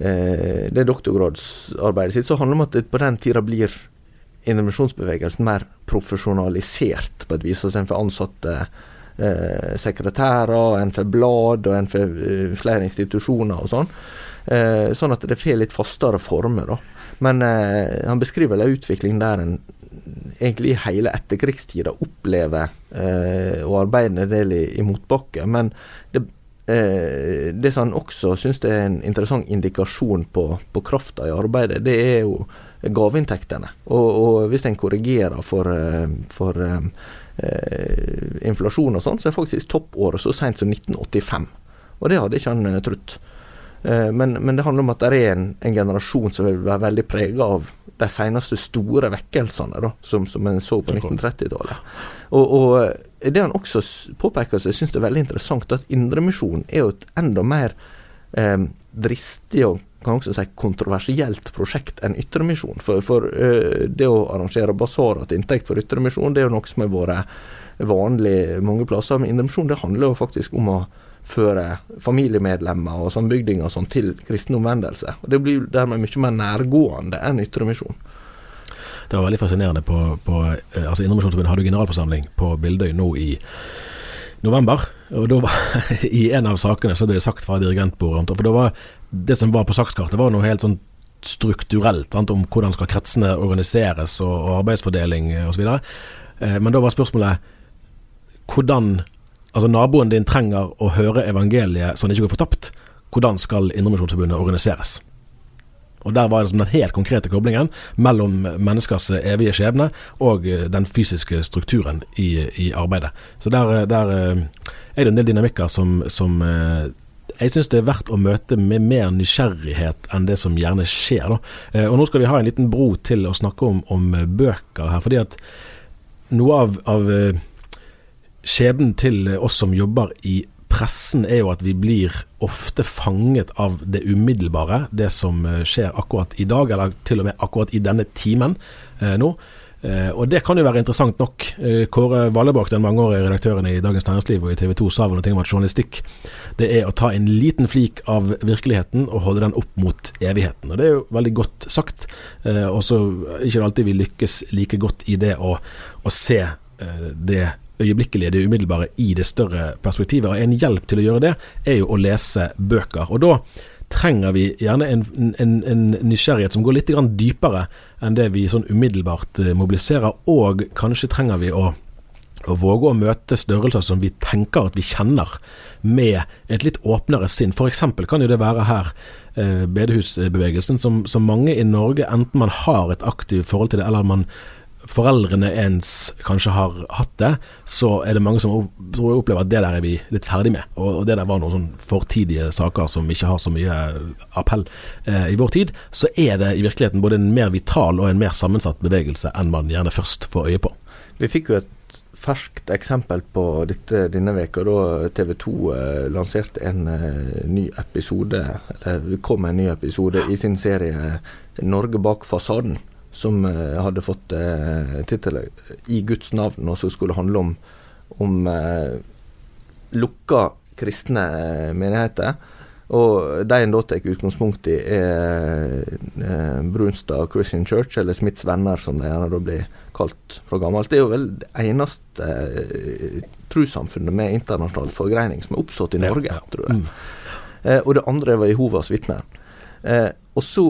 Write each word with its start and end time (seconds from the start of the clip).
det 0.03 0.83
doktorgradsarbeidet 0.89 2.17
sitt, 2.17 2.27
så 2.27 2.35
handler 2.35 2.51
det 2.51 2.57
om 2.57 2.65
at 2.65 2.75
det 2.75 2.83
på 2.91 2.99
den 2.99 3.19
tida 3.23 3.39
blir 3.47 3.71
intervensjonsbevegelsen 4.43 5.45
mer 5.47 5.67
profesjonalisert 5.89 7.27
på 7.27 7.37
et 7.37 7.45
vis. 7.47 7.63
Altså 7.63 7.81
en 7.81 7.89
får 7.89 8.01
ansatte 8.01 8.57
eh, 8.59 9.73
sekretærer, 9.79 10.79
en 10.79 10.93
får 10.95 11.09
blad, 11.13 11.69
og 11.69 11.77
en 11.77 11.89
får 11.89 12.17
uh, 12.17 12.55
flere 12.59 12.87
institusjoner 12.87 13.63
og 13.63 13.71
sånn. 13.71 13.93
Eh, 14.45 14.89
sånn 14.97 15.15
at 15.15 15.23
det 15.29 15.39
får 15.39 15.61
litt 15.61 15.75
fastere 15.75 16.19
former. 16.19 16.73
da. 16.73 16.79
Men 17.23 17.41
eh, 17.41 18.03
han 18.07 18.19
beskriver 18.19 18.59
en 18.59 18.75
utvikling 18.75 19.19
der 19.21 19.43
en 19.43 19.57
egentlig 20.39 20.73
i 20.73 20.79
hele 20.87 21.11
etterkrigstida 21.13 21.93
opplever 22.03 22.71
eh, 22.91 23.61
å 23.63 23.77
arbeide 23.83 24.25
en 24.25 24.31
del 24.31 24.55
i, 24.55 24.63
i 24.79 24.85
motbakke. 24.85 25.45
Men 25.47 25.71
det, 26.11 26.25
eh, 26.71 27.53
det 27.53 27.71
som 27.71 27.87
han 27.87 27.97
også 28.01 28.35
syns 28.39 28.63
er 28.65 28.87
en 28.87 28.99
interessant 29.05 29.47
indikasjon 29.47 30.27
på, 30.33 30.47
på 30.73 30.85
krafta 30.85 31.29
i 31.29 31.35
arbeidet, 31.35 31.83
det 31.85 31.95
er 32.01 32.21
jo 32.25 32.43
gaveinntektene. 32.83 33.69
Og, 33.85 34.07
og, 34.23 34.39
hvis 34.51 34.65
en 34.67 34.79
korrigerer 34.79 35.43
for, 35.45 35.69
eh, 35.71 36.07
for 36.33 36.57
um, 36.59 36.89
inflasjon 38.45 38.99
og 38.99 39.01
sånn, 39.01 39.21
så 39.21 39.29
er 39.29 39.35
faktisk 39.35 39.69
toppåret 39.71 40.21
så 40.21 40.33
sent 40.35 40.59
som 40.61 40.69
1985. 40.69 41.47
Og 41.99 42.11
det 42.11 42.19
hadde 42.21 42.37
ikke 42.37 42.53
han 42.53 42.83
trodd. 42.85 43.15
Men, 43.83 44.37
men, 44.39 44.55
det 44.55 44.63
handler 44.63 44.85
om 44.85 44.91
at 44.93 45.01
det 45.01 45.07
er 45.09 45.31
en, 45.33 45.47
en 45.59 45.73
generasjon 45.75 46.31
som 46.31 46.45
vil 46.47 46.61
være 46.63 46.85
veldig 46.85 47.03
prega 47.09 47.47
av 47.57 47.65
de 47.97 48.09
seneste 48.09 48.57
store 48.57 49.09
vekkelsene 49.13 49.81
da, 49.83 49.91
som, 50.01 50.25
som 50.27 50.47
en 50.47 50.61
så 50.61 50.79
på 50.81 50.95
1930-tallet. 50.95 51.97
Og, 52.33 52.53
og, 52.57 52.77
det 53.23 53.41
han 53.41 53.55
også 53.55 53.83
påpeker, 54.19 54.59
som 54.59 54.71
jeg 54.71 54.79
syns 54.79 54.95
er 54.97 55.05
veldig 55.05 55.25
interessant, 55.25 55.71
at 55.75 55.85
Indremisjonen 55.93 56.65
er 56.69 56.83
jo 56.83 56.93
et 56.93 57.05
enda 57.19 57.45
mer 57.45 57.75
eh, 58.37 58.65
dristig 58.91 59.65
og 59.67 59.81
kan 60.05 60.19
også 60.19 60.35
si 60.35 60.45
kontroversielt 60.59 61.51
prosjekt 61.55 62.03
enn 62.05 62.17
Ytremisjon. 62.19 62.83
For, 62.83 63.03
for 63.05 63.29
uh, 63.31 63.85
det 63.87 64.09
å 64.09 64.25
arrangere 64.35 64.75
basarer 64.77 65.27
til 65.27 65.41
inntekt 65.41 65.69
for 65.69 65.79
Ytremisjon, 65.81 66.35
det 66.35 66.43
er 66.43 66.49
jo 66.49 66.55
noe 66.57 66.69
som 66.69 66.85
har 66.85 66.93
vært 66.93 67.37
vanlig 67.77 68.61
mange 68.61 68.85
plasser. 68.89 69.19
Men 69.19 69.33
Indremisjon 69.33 69.71
det 69.71 69.81
handler 69.81 70.11
jo 70.11 70.19
faktisk 70.19 70.53
om 70.59 70.69
å 70.73 70.79
føre 71.23 71.77
familiemedlemmer 72.03 73.05
og 73.05 73.13
sambygdinger 73.13 73.71
sånn 73.71 73.87
til 73.91 74.11
kristen 74.27 74.57
omvendelse. 74.59 75.15
Og 75.23 75.29
Det 75.31 75.39
blir 75.39 75.69
dermed 75.71 76.03
mye 76.03 76.25
mer 76.25 76.35
nærgående 76.35 77.21
enn 77.23 77.39
Ytremisjon. 77.43 77.95
Det 79.07 79.17
var 79.17 79.27
veldig 79.27 79.39
fascinerende 79.39 79.83
på, 79.85 79.97
på 80.25 80.43
eh, 80.49 80.87
altså 80.87 81.03
Indremisjonsforbundet 81.03 81.51
hadde 81.51 81.65
generalforsamling 81.67 82.27
på 82.39 82.55
Bildøy 82.59 82.93
nå 82.97 83.09
i 83.19 83.29
november. 84.43 84.87
Og 85.13 85.29
da 85.31 85.39
var, 85.43 85.57
I 86.21 86.31
en 86.35 86.49
av 86.49 86.59
sakene 86.59 86.97
så 86.97 87.07
ble 87.07 87.19
det 87.19 87.25
sagt 87.25 87.45
fra 87.45 87.59
dirigentbordet 87.61 88.33
For 88.33 88.47
da 88.47 88.55
var 88.55 88.85
det 89.13 89.37
som 89.37 89.51
var 89.53 89.67
på 89.69 89.75
sakskartet, 89.77 90.17
var 90.17 90.33
noe 90.33 90.45
helt 90.45 90.65
sånn 90.65 90.79
strukturelt, 91.23 92.09
sant, 92.11 92.33
om 92.33 92.43
hvordan 92.51 92.73
skal 92.75 92.89
kretsene 92.91 93.31
organiseres 93.37 94.17
og, 94.23 94.33
og 94.33 94.59
arbeidsfordeling 94.63 95.31
osv. 95.47 95.63
Eh, 95.69 96.57
men 96.59 96.73
da 96.73 96.81
var 96.83 96.95
spørsmålet 96.95 97.51
hvordan 98.51 98.97
Altså 99.53 99.67
naboen 99.69 100.09
din 100.09 100.23
trenger 100.25 100.71
å 100.81 100.87
høre 100.95 101.27
evangeliet 101.29 101.93
så 101.93 102.07
han 102.07 102.13
ikke 102.15 102.23
går 102.25 102.31
fortapt. 102.31 102.71
Hvordan 103.13 103.35
skal 103.37 103.67
Indremisjonsforbundet 103.69 104.33
organiseres? 104.33 104.95
Og 106.01 106.15
Der 106.15 106.27
var 106.27 106.43
det 106.43 106.51
den 106.51 106.65
helt 106.67 106.93
konkrete 106.93 107.29
koblingen 107.29 107.69
mellom 107.95 108.47
menneskers 108.57 109.11
evige 109.11 109.53
skjebne 109.53 109.91
og 110.19 110.47
eh, 110.49 110.65
den 110.73 110.89
fysiske 110.89 111.43
strukturen 111.45 112.01
i, 112.17 112.49
i 112.57 112.71
arbeidet. 112.73 113.13
Så 113.39 113.53
der, 113.53 113.85
der, 113.85 114.09
eh, 114.09 114.71
er 114.95 115.03
det 115.03 115.13
en 115.13 115.17
del 115.21 115.27
dynamikker 115.27 115.67
som, 115.67 116.01
som 116.09 116.41
jeg 117.43 117.53
syns 117.55 117.69
det 117.71 117.79
er 117.81 117.87
verdt 117.87 118.11
å 118.13 118.19
møte 118.19 118.57
med 118.59 118.85
mer 118.87 119.11
nysgjerrighet 119.13 120.09
enn 120.15 120.27
det 120.29 120.37
som 120.41 120.57
gjerne 120.59 120.85
skjer. 120.87 121.35
Da. 121.35 121.39
Eh, 121.73 121.87
og 121.89 121.97
Nå 121.99 122.07
skal 122.09 122.23
vi 122.23 122.29
ha 122.31 122.39
en 122.39 122.47
liten 122.47 122.69
bro 122.73 122.93
til 122.95 123.27
å 123.27 123.35
snakke 123.37 123.67
om, 123.67 123.83
om 123.93 124.13
eh, 124.17 124.27
bøker 124.27 124.91
her. 124.91 125.03
fordi 125.03 125.21
at 125.21 125.37
noe 126.33 126.61
av, 126.65 126.79
av 126.89 127.11
eh, 127.11 127.41
skjebnen 128.43 128.93
til 128.99 129.35
oss 129.37 129.59
som 129.61 129.75
jobber 129.75 130.13
i 130.27 130.41
pressen, 130.73 131.27
er 131.29 131.43
jo 131.43 131.51
at 131.53 131.61
vi 131.61 131.75
blir 131.77 132.15
ofte 132.43 132.81
fanget 132.87 133.51
av 133.61 133.77
det 133.85 134.01
umiddelbare. 134.09 134.87
Det 134.91 135.11
som 135.13 135.43
skjer 135.69 135.93
akkurat 135.93 136.33
i 136.41 136.47
dag, 136.49 136.71
eller 136.73 136.95
til 137.05 137.21
og 137.21 137.29
med 137.29 137.37
akkurat 137.45 137.75
i 137.77 137.83
denne 137.83 138.07
timen 138.17 138.57
nå. 138.99 139.29
Eh, 139.83 140.11
og 140.15 140.29
det 140.31 140.39
kan 140.47 140.57
jo 140.57 140.63
være 140.63 140.79
interessant 140.79 141.19
nok. 141.19 141.45
Eh, 141.59 141.85
Kåre 141.91 142.29
Vallebakk, 142.33 142.69
den 142.71 142.83
mangeårige 142.85 143.25
redaktøren 143.25 143.67
i 143.67 143.81
Dagens 143.83 144.07
Næringsliv 144.07 144.45
og 144.45 144.53
i 144.53 144.59
TV 144.59 144.71
2, 144.79 144.89
sa 144.95 145.09
vel 145.11 145.19
noe 145.19 145.33
om 145.35 145.41
at 145.43 145.51
journalistikk 145.51 145.99
det 146.59 146.69
er 146.77 146.87
å 146.87 146.95
ta 146.95 147.11
en 147.11 147.27
liten 147.27 147.67
flik 147.67 147.99
av 148.07 148.31
virkeligheten 148.39 149.09
og 149.09 149.25
holde 149.27 149.43
den 149.43 149.57
opp 149.59 149.71
mot 149.75 150.13
evigheten. 150.21 150.71
Og 150.71 150.79
Det 150.79 150.85
er 150.87 150.95
jo 150.95 151.07
veldig 151.11 151.33
godt 151.41 151.67
sagt. 151.67 152.07
Eh, 152.47 152.67
og 152.69 152.83
så 152.83 153.01
ikke 153.41 153.53
ikke 153.53 153.65
alltid 153.67 153.85
vi 153.85 153.93
lykkes 153.99 154.35
like 154.57 154.77
godt 154.81 155.03
i 155.05 155.15
det 155.21 155.35
å, 155.37 155.53
å 156.03 156.09
se 156.09 156.39
det 157.13 157.43
øyeblikkelige, 157.79 158.31
det 158.33 158.45
umiddelbare, 158.47 158.87
i 158.97 159.13
det 159.13 159.25
større 159.27 159.75
perspektivet. 159.81 160.31
Og 160.31 160.41
En 160.41 160.55
hjelp 160.57 160.87
til 160.89 160.99
å 160.99 161.05
gjøre 161.05 161.21
det, 161.21 161.33
er 161.69 161.77
jo 161.79 161.91
å 161.93 161.99
lese 162.01 162.49
bøker. 162.57 163.11
Og 163.13 163.21
da 163.23 163.37
trenger 163.93 164.33
vi 164.35 164.47
gjerne 164.61 164.89
en, 164.89 165.05
en, 165.39 165.53
en 165.69 165.83
nysgjerrighet 166.01 166.55
som 166.55 166.65
går 166.65 166.79
litt 166.79 166.91
dypere 167.19 167.67
enn 168.03 168.17
det 168.17 168.31
vi 168.35 168.47
sånn 168.51 168.67
umiddelbart 168.69 169.39
eh, 169.39 169.53
mobiliserer, 169.57 170.13
og 170.29 170.65
kanskje 170.77 171.11
trenger 171.13 171.39
vi 171.41 171.51
å, 171.55 171.69
å 171.71 172.57
våge 172.59 172.89
å 172.89 172.97
møte 172.97 173.37
størrelser 173.39 173.85
som 173.85 174.01
vi 174.03 174.11
tenker 174.23 174.69
at 174.69 174.79
vi 174.79 174.85
kjenner, 174.85 175.37
med 175.83 176.21
et 176.47 176.63
litt 176.63 176.79
åpnere 176.87 177.27
sinn. 177.27 177.51
F.eks. 177.51 177.83
kan 178.07 178.23
jo 178.23 178.29
det 178.31 178.39
være 178.39 178.67
her 178.69 178.91
eh, 179.35 179.63
bedehusbevegelsen, 179.67 180.79
som, 180.79 181.03
som 181.05 181.27
mange 181.27 181.55
i 181.55 181.65
Norge, 181.67 182.07
enten 182.07 182.43
man 182.43 182.53
har 182.63 182.91
et 182.93 183.03
aktivt 183.03 183.49
forhold 183.49 183.73
til 183.73 183.83
det, 183.83 183.87
eller 183.87 184.07
man 184.07 184.27
foreldrene 184.89 185.49
ens 185.63 186.13
kanskje 186.25 186.53
har 186.55 186.75
hatt 186.97 187.11
det, 187.21 187.31
så 187.69 188.01
er 188.03 188.17
det 188.17 188.23
mange 188.25 188.41
som 188.43 188.69
tror 188.93 189.11
jeg 189.11 189.21
opplever 189.21 189.45
at 189.45 189.51
det 189.51 189.61
der 189.63 189.77
er 189.77 189.85
vi 189.85 189.93
litt 190.13 190.27
ferdig 190.27 190.53
med. 190.55 190.67
Og, 190.75 191.03
det 191.07 191.17
der 191.19 191.29
var 191.29 191.41
noen 191.41 191.53
sånn 191.55 191.69
fortidige 191.81 192.49
saker 192.55 192.89
som 192.91 193.09
ikke 193.11 193.31
har 193.31 193.41
så 193.41 193.53
mye 193.53 193.77
appell 194.39 194.65
eh, 195.05 195.31
i 195.33 195.39
vår 195.39 195.53
tid. 195.55 195.75
Så 195.91 196.11
er 196.19 196.39
det 196.41 196.55
i 196.57 196.65
virkeligheten 196.65 197.03
både 197.03 197.19
en 197.21 197.31
mer 197.35 197.53
vital 197.53 198.01
og 198.01 198.09
en 198.09 198.21
mer 198.21 198.35
sammensatt 198.37 198.83
bevegelse 198.83 199.31
enn 199.37 199.53
man 199.53 199.71
gjerne 199.71 199.93
først 199.93 200.29
får 200.33 200.51
øye 200.51 200.63
på. 200.63 200.73
Vi 201.21 201.31
fikk 201.31 201.51
jo 201.53 201.61
et 201.61 201.71
ferskt 202.23 202.71
eksempel 202.71 203.23
på 203.35 203.43
dette 203.67 204.07
denne 204.13 204.33
veka 204.35 204.63
da 204.67 205.09
TV 205.15 205.33
2 205.43 205.53
eh, 205.73 206.05
lanserte 206.13 206.63
en 206.63 206.87
eh, 206.87 207.43
ny 207.49 207.67
episode, 207.81 208.41
eller 208.85 209.21
kom 209.25 209.43
med 209.43 209.55
en 209.55 209.61
ny 209.63 209.69
episode 209.73 210.23
i 210.31 210.37
sin 210.39 210.55
serie 210.59 211.19
'Norge 211.61 211.99
bak 212.01 212.25
fasaden', 212.25 212.79
som 213.13 213.45
eh, 213.45 213.77
hadde 213.81 214.03
fått 214.03 214.33
eh, 214.33 214.99
tittelen 215.09 215.49
'I 215.87 216.01
Guds 216.01 216.33
navn', 216.33 216.69
og 216.69 216.77
som 216.77 216.89
skulle 216.89 217.13
handle 217.13 217.39
om, 217.39 217.55
om 218.17 218.47
eh, 218.47 218.97
lukka 219.93 220.49
kristne 220.75 221.23
eh, 221.37 221.71
menigheter. 221.77 222.35
Og 222.93 223.45
de 223.47 223.57
en 223.63 223.71
da 223.73 223.81
tar 223.81 224.03
utgangspunkt 224.05 224.67
i, 224.69 224.75
er 224.97 225.85
eh, 226.19 226.59
Brunstad 226.73 227.31
Christian 227.31 227.65
Church, 227.65 227.97
eller 227.97 228.13
Smiths 228.13 228.45
venner, 228.45 228.77
som 228.77 228.99
de 228.99 229.07
gjerne 229.07 229.31
da 229.31 229.39
blir 229.39 229.63
kalt 229.95 230.41
fra 230.49 230.59
gammelt. 230.61 230.89
Det 230.91 230.99
er 230.99 231.05
jo 231.05 231.13
vel 231.13 231.29
det 231.41 231.49
eneste 231.63 232.27
eh, 232.27 233.21
trossamfunnet 233.53 234.13
med 234.13 234.35
internasjonal 234.39 234.91
forgreining 234.93 235.41
som 235.45 235.55
er 235.55 235.63
oppstått 235.63 235.97
i 235.97 236.03
Norge, 236.03 236.37
tror 236.53 236.69
jeg. 236.69 236.81
Mm. 236.81 236.91
Eh, 237.63 237.79
og 237.79 237.93
det 237.97 238.05
andre 238.09 238.37
var 238.41 238.51
Jehovas 238.51 238.91
vitner. 238.93 239.23
Eh, 239.83 240.09
og 240.33 240.45
så 240.45 240.69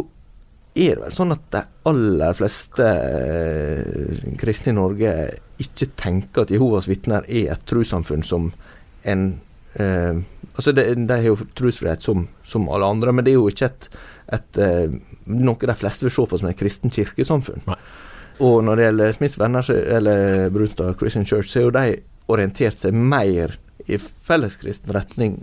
er 0.74 0.96
det 0.96 1.04
vel 1.04 1.14
sånn 1.14 1.36
at 1.36 1.44
de 1.54 1.62
aller 1.90 2.38
fleste 2.38 2.86
eh, 2.90 4.22
kristne 4.42 4.74
i 4.74 4.78
Norge 4.78 5.16
ikke 5.62 5.92
tenker 6.00 6.46
at 6.46 6.54
Jehovas 6.54 6.90
vitner 6.90 7.28
er 7.30 7.52
et 7.54 7.66
trossamfunn 7.70 8.26
som 8.26 8.52
en 9.04 9.28
eh, 9.80 10.24
Altså, 10.54 10.70
det, 10.70 10.84
de 11.10 11.16
har 11.18 11.24
jo 11.26 11.48
trosfrihet 11.58 12.04
som, 12.06 12.28
som 12.46 12.68
alle 12.70 12.86
andre, 12.86 13.10
men 13.10 13.26
det 13.26 13.32
er 13.32 13.40
jo 13.40 13.48
ikke 13.50 13.72
et, 13.72 13.88
et 14.38 14.60
eh, 14.62 14.92
noe 15.26 15.70
de 15.70 15.76
fleste 15.80 16.06
vil 16.06 16.14
se 16.14 16.26
på 16.30 16.38
som 16.38 16.50
et 16.52 16.60
kristen 16.60 16.94
kirkesamfunn. 16.94 17.64
Nei. 17.66 17.78
Og 18.46 18.60
når 18.66 18.78
det 18.78 18.86
gjelder 18.86 19.16
Smiths 19.18 19.40
venner, 19.42 19.72
eller 19.98 20.54
Brunstad 20.54 20.94
Christian 21.00 21.26
Church, 21.26 21.50
så 21.50 21.60
er 21.60 21.66
jo 21.66 21.74
de 21.74 21.86
orientert 22.34 22.78
seg 22.78 22.94
mer 22.94 23.58
i 23.90 23.98
felleskristen 23.98 24.94
retning 24.94 25.40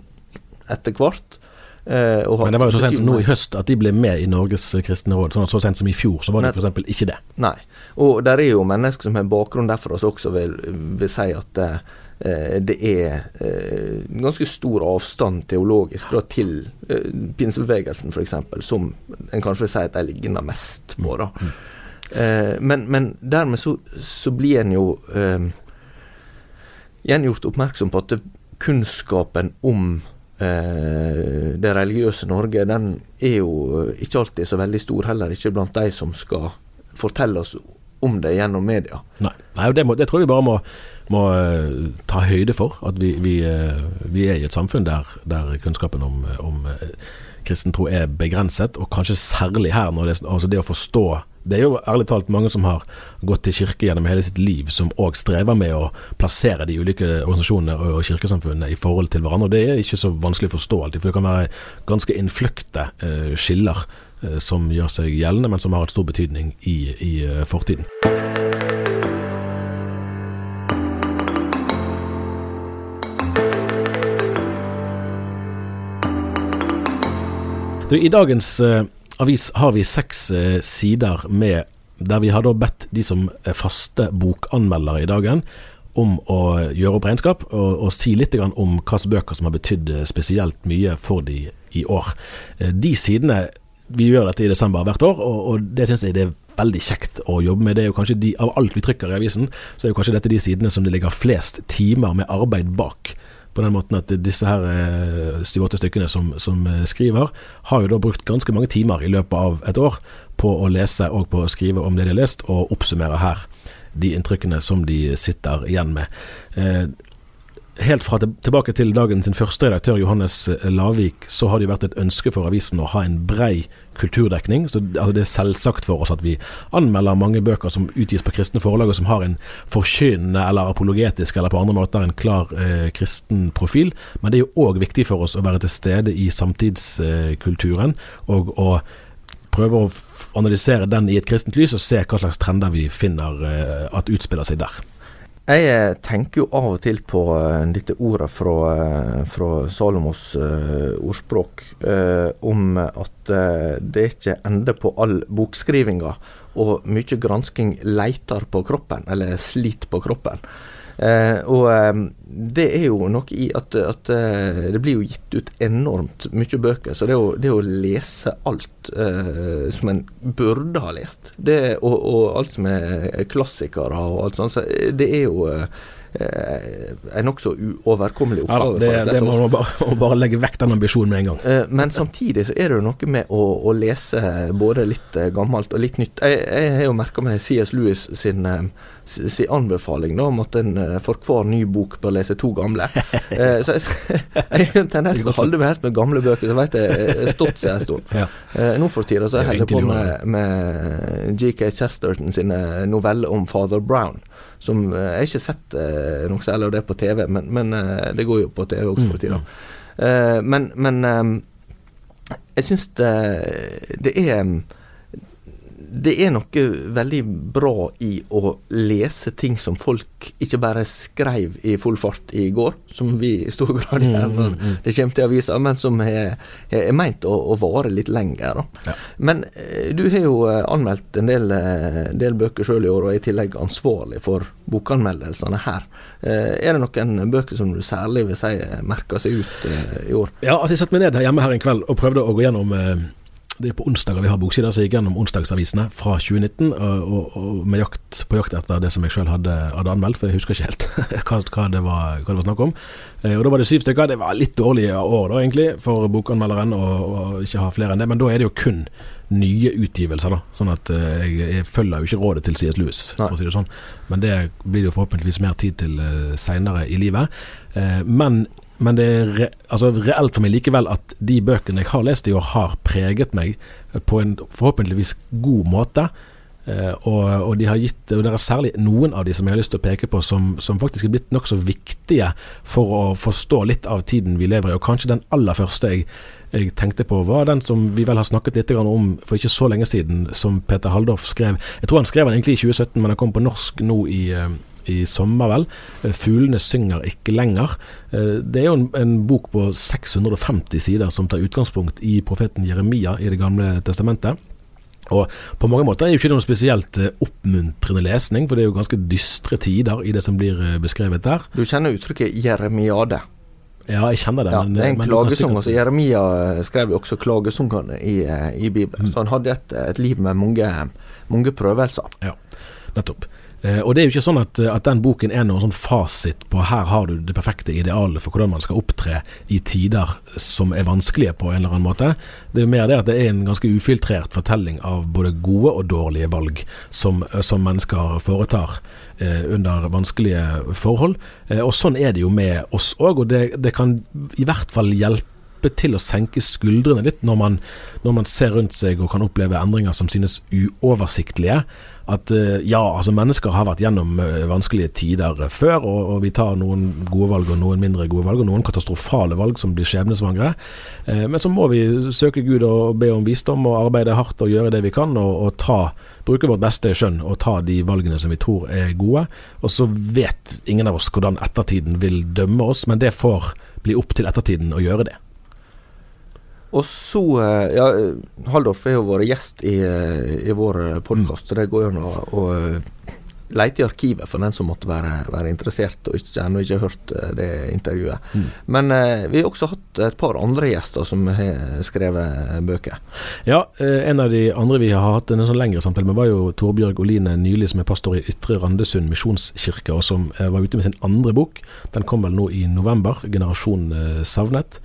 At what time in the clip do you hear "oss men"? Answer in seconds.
372.73-373.01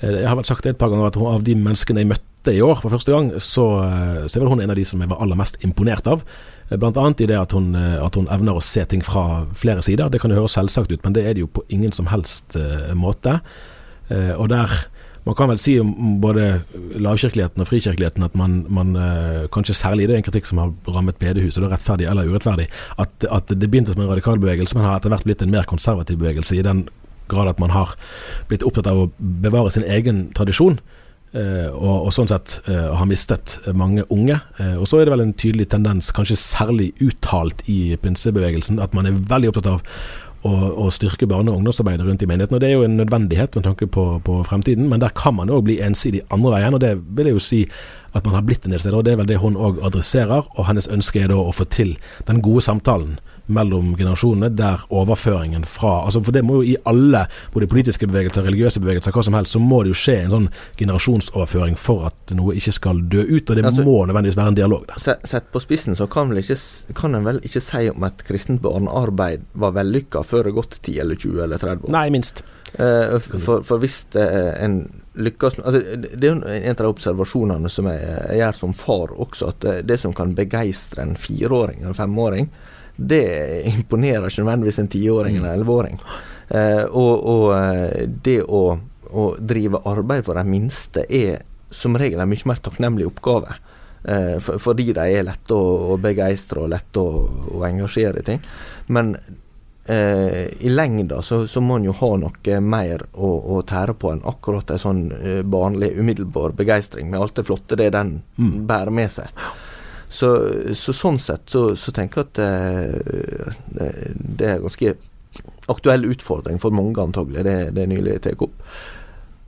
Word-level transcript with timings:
Eh, 0.00 0.22
Jeg 0.22 0.28
har 0.28 0.36
vel 0.36 0.48
sagt 0.48 0.64
det 0.64 0.74
et 0.74 0.80
par 0.80 0.90
ganger 0.92 1.10
at 1.10 1.16
av 1.16 1.44
de 1.44 1.54
menneskene 1.54 2.02
jeg 2.02 2.10
møtte 2.10 2.54
i 2.54 2.62
år 2.62 2.80
for 2.80 2.94
første 2.94 3.12
gang, 3.12 3.30
så, 3.42 3.66
eh, 3.84 4.26
så 4.26 4.36
er 4.36 4.44
vel 4.44 4.52
hun 4.52 4.60
en 4.60 4.70
av 4.70 4.76
de 4.76 4.84
som 4.84 5.00
jeg 5.00 5.10
var 5.10 5.22
aller 5.22 5.36
mest 5.36 5.56
imponert 5.64 6.06
av. 6.06 6.24
Eh, 6.70 6.76
Blant 6.76 6.96
annet 6.96 7.20
i 7.20 7.26
det 7.26 7.38
at 7.38 7.52
hun, 7.52 7.74
at 7.74 8.14
hun 8.14 8.28
evner 8.28 8.56
å 8.56 8.62
se 8.62 8.84
ting 8.84 9.02
fra 9.02 9.46
flere 9.54 9.82
sider. 9.82 10.10
Det 10.10 10.20
kan 10.20 10.30
jo 10.30 10.36
høres 10.36 10.56
selvsagt 10.56 10.92
ut, 10.92 11.02
men 11.04 11.12
det 11.12 11.24
er 11.26 11.34
det 11.34 11.40
jo 11.40 11.46
på 11.48 11.64
ingen 11.68 11.92
som 11.92 12.06
helst 12.06 12.56
måte. 12.94 13.40
Og 14.10 14.48
der 14.48 14.70
man 15.26 15.34
kan 15.34 15.48
vel 15.48 15.58
si 15.58 15.80
om 15.80 16.20
både 16.20 16.62
lavkirkeligheten 17.02 17.60
og 17.60 17.66
frikirkeligheten 17.66 18.22
at 18.22 18.36
man, 18.36 18.64
man 18.70 18.94
kanskje 19.50 19.74
særlig 19.74 20.06
det 20.06 20.14
er 20.14 20.18
en 20.18 20.22
kritikk 20.22 20.46
som 20.46 20.58
har 20.58 20.70
rammet 20.86 21.18
bedehuset, 21.18 21.62
da 21.62 21.68
rettferdig 21.72 22.06
eller 22.06 22.30
urettferdig, 22.30 22.68
at, 22.98 23.24
at 23.24 23.46
det 23.48 23.70
begynte 23.70 23.92
som 23.92 24.02
en 24.02 24.08
radikal 24.12 24.38
bevegelse, 24.38 24.76
men 24.76 24.86
har 24.86 25.00
etter 25.00 25.10
hvert 25.10 25.24
blitt 25.26 25.42
en 25.42 25.50
mer 25.50 25.66
konservativ 25.66 26.18
bevegelse 26.18 26.54
i 26.54 26.62
den 26.62 26.86
grad 27.28 27.50
at 27.50 27.62
man 27.62 27.74
har 27.74 27.96
blitt 28.50 28.66
opptatt 28.66 28.90
av 28.90 29.04
å 29.04 29.10
bevare 29.18 29.72
sin 29.74 29.86
egen 29.86 30.30
tradisjon. 30.36 30.78
eh, 31.36 31.68
og, 31.68 32.06
og 32.06 32.12
sånn 32.14 32.30
sett 32.30 32.60
eh, 32.70 32.92
har 32.96 33.08
mistet 33.08 33.58
mange 33.76 34.06
unge. 34.14 34.38
Eh, 34.62 34.76
og 34.80 34.86
så 34.88 35.00
er 35.00 35.06
det 35.06 35.12
vel 35.16 35.24
en 35.26 35.34
tydelig 35.36 35.68
tendens, 35.72 36.12
kanskje 36.16 36.38
særlig 36.40 36.92
uttalt 37.02 37.64
i 37.68 37.96
pinsebevegelsen, 38.00 38.80
at 38.80 38.94
man 38.96 39.06
er 39.06 39.18
veldig 39.18 39.50
opptatt 39.50 39.72
av 39.74 39.82
å, 40.46 40.52
å 40.86 40.88
styrke 40.94 41.26
barne- 41.28 41.50
og 41.50 41.60
ungdomsarbeidet 41.60 42.06
rundt 42.06 42.22
i 42.22 42.28
menigheten. 42.30 42.56
Og 42.56 42.62
det 42.62 42.70
er 42.70 42.76
jo 42.76 42.86
en 42.86 42.96
nødvendighet 43.00 43.56
med 43.58 43.66
tanke 43.66 43.88
på, 43.90 44.06
på 44.24 44.40
fremtiden, 44.48 44.88
men 44.90 45.02
der 45.02 45.14
kan 45.16 45.36
man 45.36 45.52
òg 45.52 45.66
bli 45.66 45.78
ensidig 45.84 46.22
andre 46.34 46.56
veien. 46.56 46.76
Og 46.76 46.82
det 46.82 46.92
vil 47.18 47.30
jeg 47.30 47.38
jo 47.38 47.46
si 47.46 47.62
at 48.16 48.24
man 48.24 48.38
har 48.38 48.44
blitt 48.46 48.66
en 48.66 48.74
del 48.74 48.82
steder, 48.82 48.98
og 48.98 49.06
det 49.06 49.14
er 49.14 49.20
vel 49.22 49.30
det 49.30 49.40
hun 49.42 49.58
òg 49.58 49.82
adresserer. 49.86 50.46
Og 50.56 50.68
hennes 50.70 50.88
ønske 50.92 51.24
er 51.24 51.32
da 51.32 51.40
å 51.40 51.54
få 51.56 51.66
til 51.68 51.96
den 52.28 52.42
gode 52.44 52.64
samtalen 52.64 53.18
mellom 53.46 53.92
generasjonene, 53.96 54.50
der 54.56 54.82
overføringen 54.90 55.64
fra 55.68 56.04
altså 56.06 56.20
For 56.24 56.34
det 56.34 56.42
må 56.44 56.60
jo 56.60 56.72
i 56.72 56.76
alle, 56.88 57.26
både 57.54 57.68
politiske 57.70 58.08
bevegelser, 58.10 58.42
religiøse 58.46 58.80
bevegelser, 58.82 59.14
hva 59.14 59.22
som 59.24 59.36
helst, 59.38 59.54
så 59.54 59.62
må 59.62 59.82
det 59.84 59.92
jo 59.94 59.98
skje 60.00 60.16
en 60.24 60.34
sånn 60.34 60.48
generasjonsoverføring 60.80 61.76
for 61.78 62.08
at 62.10 62.34
noe 62.36 62.56
ikke 62.58 62.74
skal 62.74 63.02
dø 63.10 63.22
ut. 63.22 63.50
Og 63.50 63.56
det 63.56 63.64
Altså- 63.64 63.84
må 63.84 64.06
nødvendigvis 64.06 64.36
være 64.36 64.48
en 64.48 64.54
dialog 64.54 64.86
der. 64.86 65.18
Sett 65.24 65.52
på 65.52 65.60
spissen 65.60 65.96
så 65.96 66.08
kan, 66.10 66.28
vel 66.28 66.38
ikke, 66.38 66.58
kan 66.94 67.14
en 67.14 67.24
vel 67.24 67.40
ikke 67.40 67.62
si 67.62 67.88
om 67.90 68.04
et 68.04 68.24
kristent 68.24 68.62
barnearbeid 68.62 69.42
var 69.54 69.72
vellykka 69.72 70.24
før 70.24 70.44
det 70.44 70.52
har 70.54 70.62
gått 70.62 70.78
10 70.82 71.00
eller 71.00 71.14
20 71.14 71.42
eller 71.42 71.58
30 71.58 71.84
år. 71.86 71.90
Nei, 71.90 72.10
minst. 72.10 72.42
Eh, 72.78 73.18
for, 73.18 73.62
for 73.62 73.78
hvis 73.78 74.06
eh, 74.16 74.64
en 74.64 74.80
lykkes 75.14 75.58
altså, 75.62 75.80
Det 75.96 76.24
er 76.24 76.34
jo 76.34 76.42
en 76.42 76.70
av 76.70 76.76
de 76.82 76.88
observasjonene 76.90 77.70
som 77.70 77.86
jeg, 77.88 78.00
jeg 78.02 78.40
gjør 78.42 78.58
som 78.58 78.74
far 78.76 79.14
også, 79.16 79.48
at 79.48 79.60
det, 79.60 79.74
det 79.86 79.98
som 80.02 80.12
kan 80.12 80.34
begeistre 80.36 81.02
en 81.02 81.14
fireåring 81.16 81.82
eller 81.82 81.94
femåring, 81.94 82.50
det 82.96 83.22
imponerer 83.74 84.26
ikke 84.28 84.42
nødvendigvis 84.44 84.78
en 84.82 84.88
tiåring 84.88 85.36
eller 85.36 85.54
elleveåring. 85.54 86.00
Eh, 86.48 86.84
og 86.90 87.26
og 87.26 87.46
eh, 87.58 88.06
det 88.24 88.40
å, 88.42 88.64
å 89.12 89.24
drive 89.38 89.82
arbeid 89.84 90.24
for 90.24 90.38
de 90.38 90.44
minste 90.48 91.06
er 91.08 91.42
som 91.70 91.96
regel 91.98 92.20
en 92.22 92.30
mye 92.30 92.46
mer 92.48 92.60
takknemlig 92.62 93.06
oppgave. 93.08 93.56
Eh, 94.06 94.36
for, 94.40 94.58
fordi 94.62 94.92
de 94.94 95.02
er 95.18 95.26
lette 95.26 95.54
å, 95.54 95.92
å 95.92 95.96
begeistre 95.98 96.62
og 96.62 96.70
lette 96.70 97.02
å, 97.02 97.24
å 97.58 97.64
engasjere 97.66 98.22
i 98.22 98.26
ting. 98.28 98.40
Men 98.86 99.16
eh, 99.84 100.46
i 100.60 100.70
lengda 100.70 101.22
så, 101.22 101.42
så 101.50 101.60
må 101.60 101.76
en 101.80 101.88
jo 101.90 101.94
ha 102.00 102.12
noe 102.22 102.60
mer 102.62 103.02
å, 103.12 103.32
å 103.56 103.62
tære 103.66 103.94
på 103.98 104.12
enn 104.14 104.24
akkurat 104.26 104.70
en 104.70 104.82
sånn 104.82 105.04
eh, 105.18 105.42
barnlig, 105.42 105.92
umiddelbar 105.98 106.54
begeistring 106.58 107.10
med 107.10 107.20
alt 107.20 107.36
det 107.38 107.46
flotte 107.50 107.78
det 107.78 107.90
den 107.98 108.20
Mm. 108.38 108.66
bærer 108.68 108.92
med 108.92 109.10
seg. 109.12 109.28
Så, 110.16 110.30
så, 110.78 110.94
sånn 110.96 111.18
sett 111.20 111.50
så, 111.52 111.68
så 111.76 111.92
tenker 111.92 112.22
jeg 112.22 112.28
at 112.30 112.38
det, 113.76 113.88
det 114.40 114.48
er 114.54 114.62
ganske 114.64 114.94
aktuell 115.68 116.06
utfordring 116.08 116.60
for 116.62 116.72
mange, 116.72 116.96
antagelig, 117.02 117.44
det, 117.44 117.56
det 117.76 117.88
nylig 117.90 118.20
tar 118.24 118.40
opp. 118.46 118.54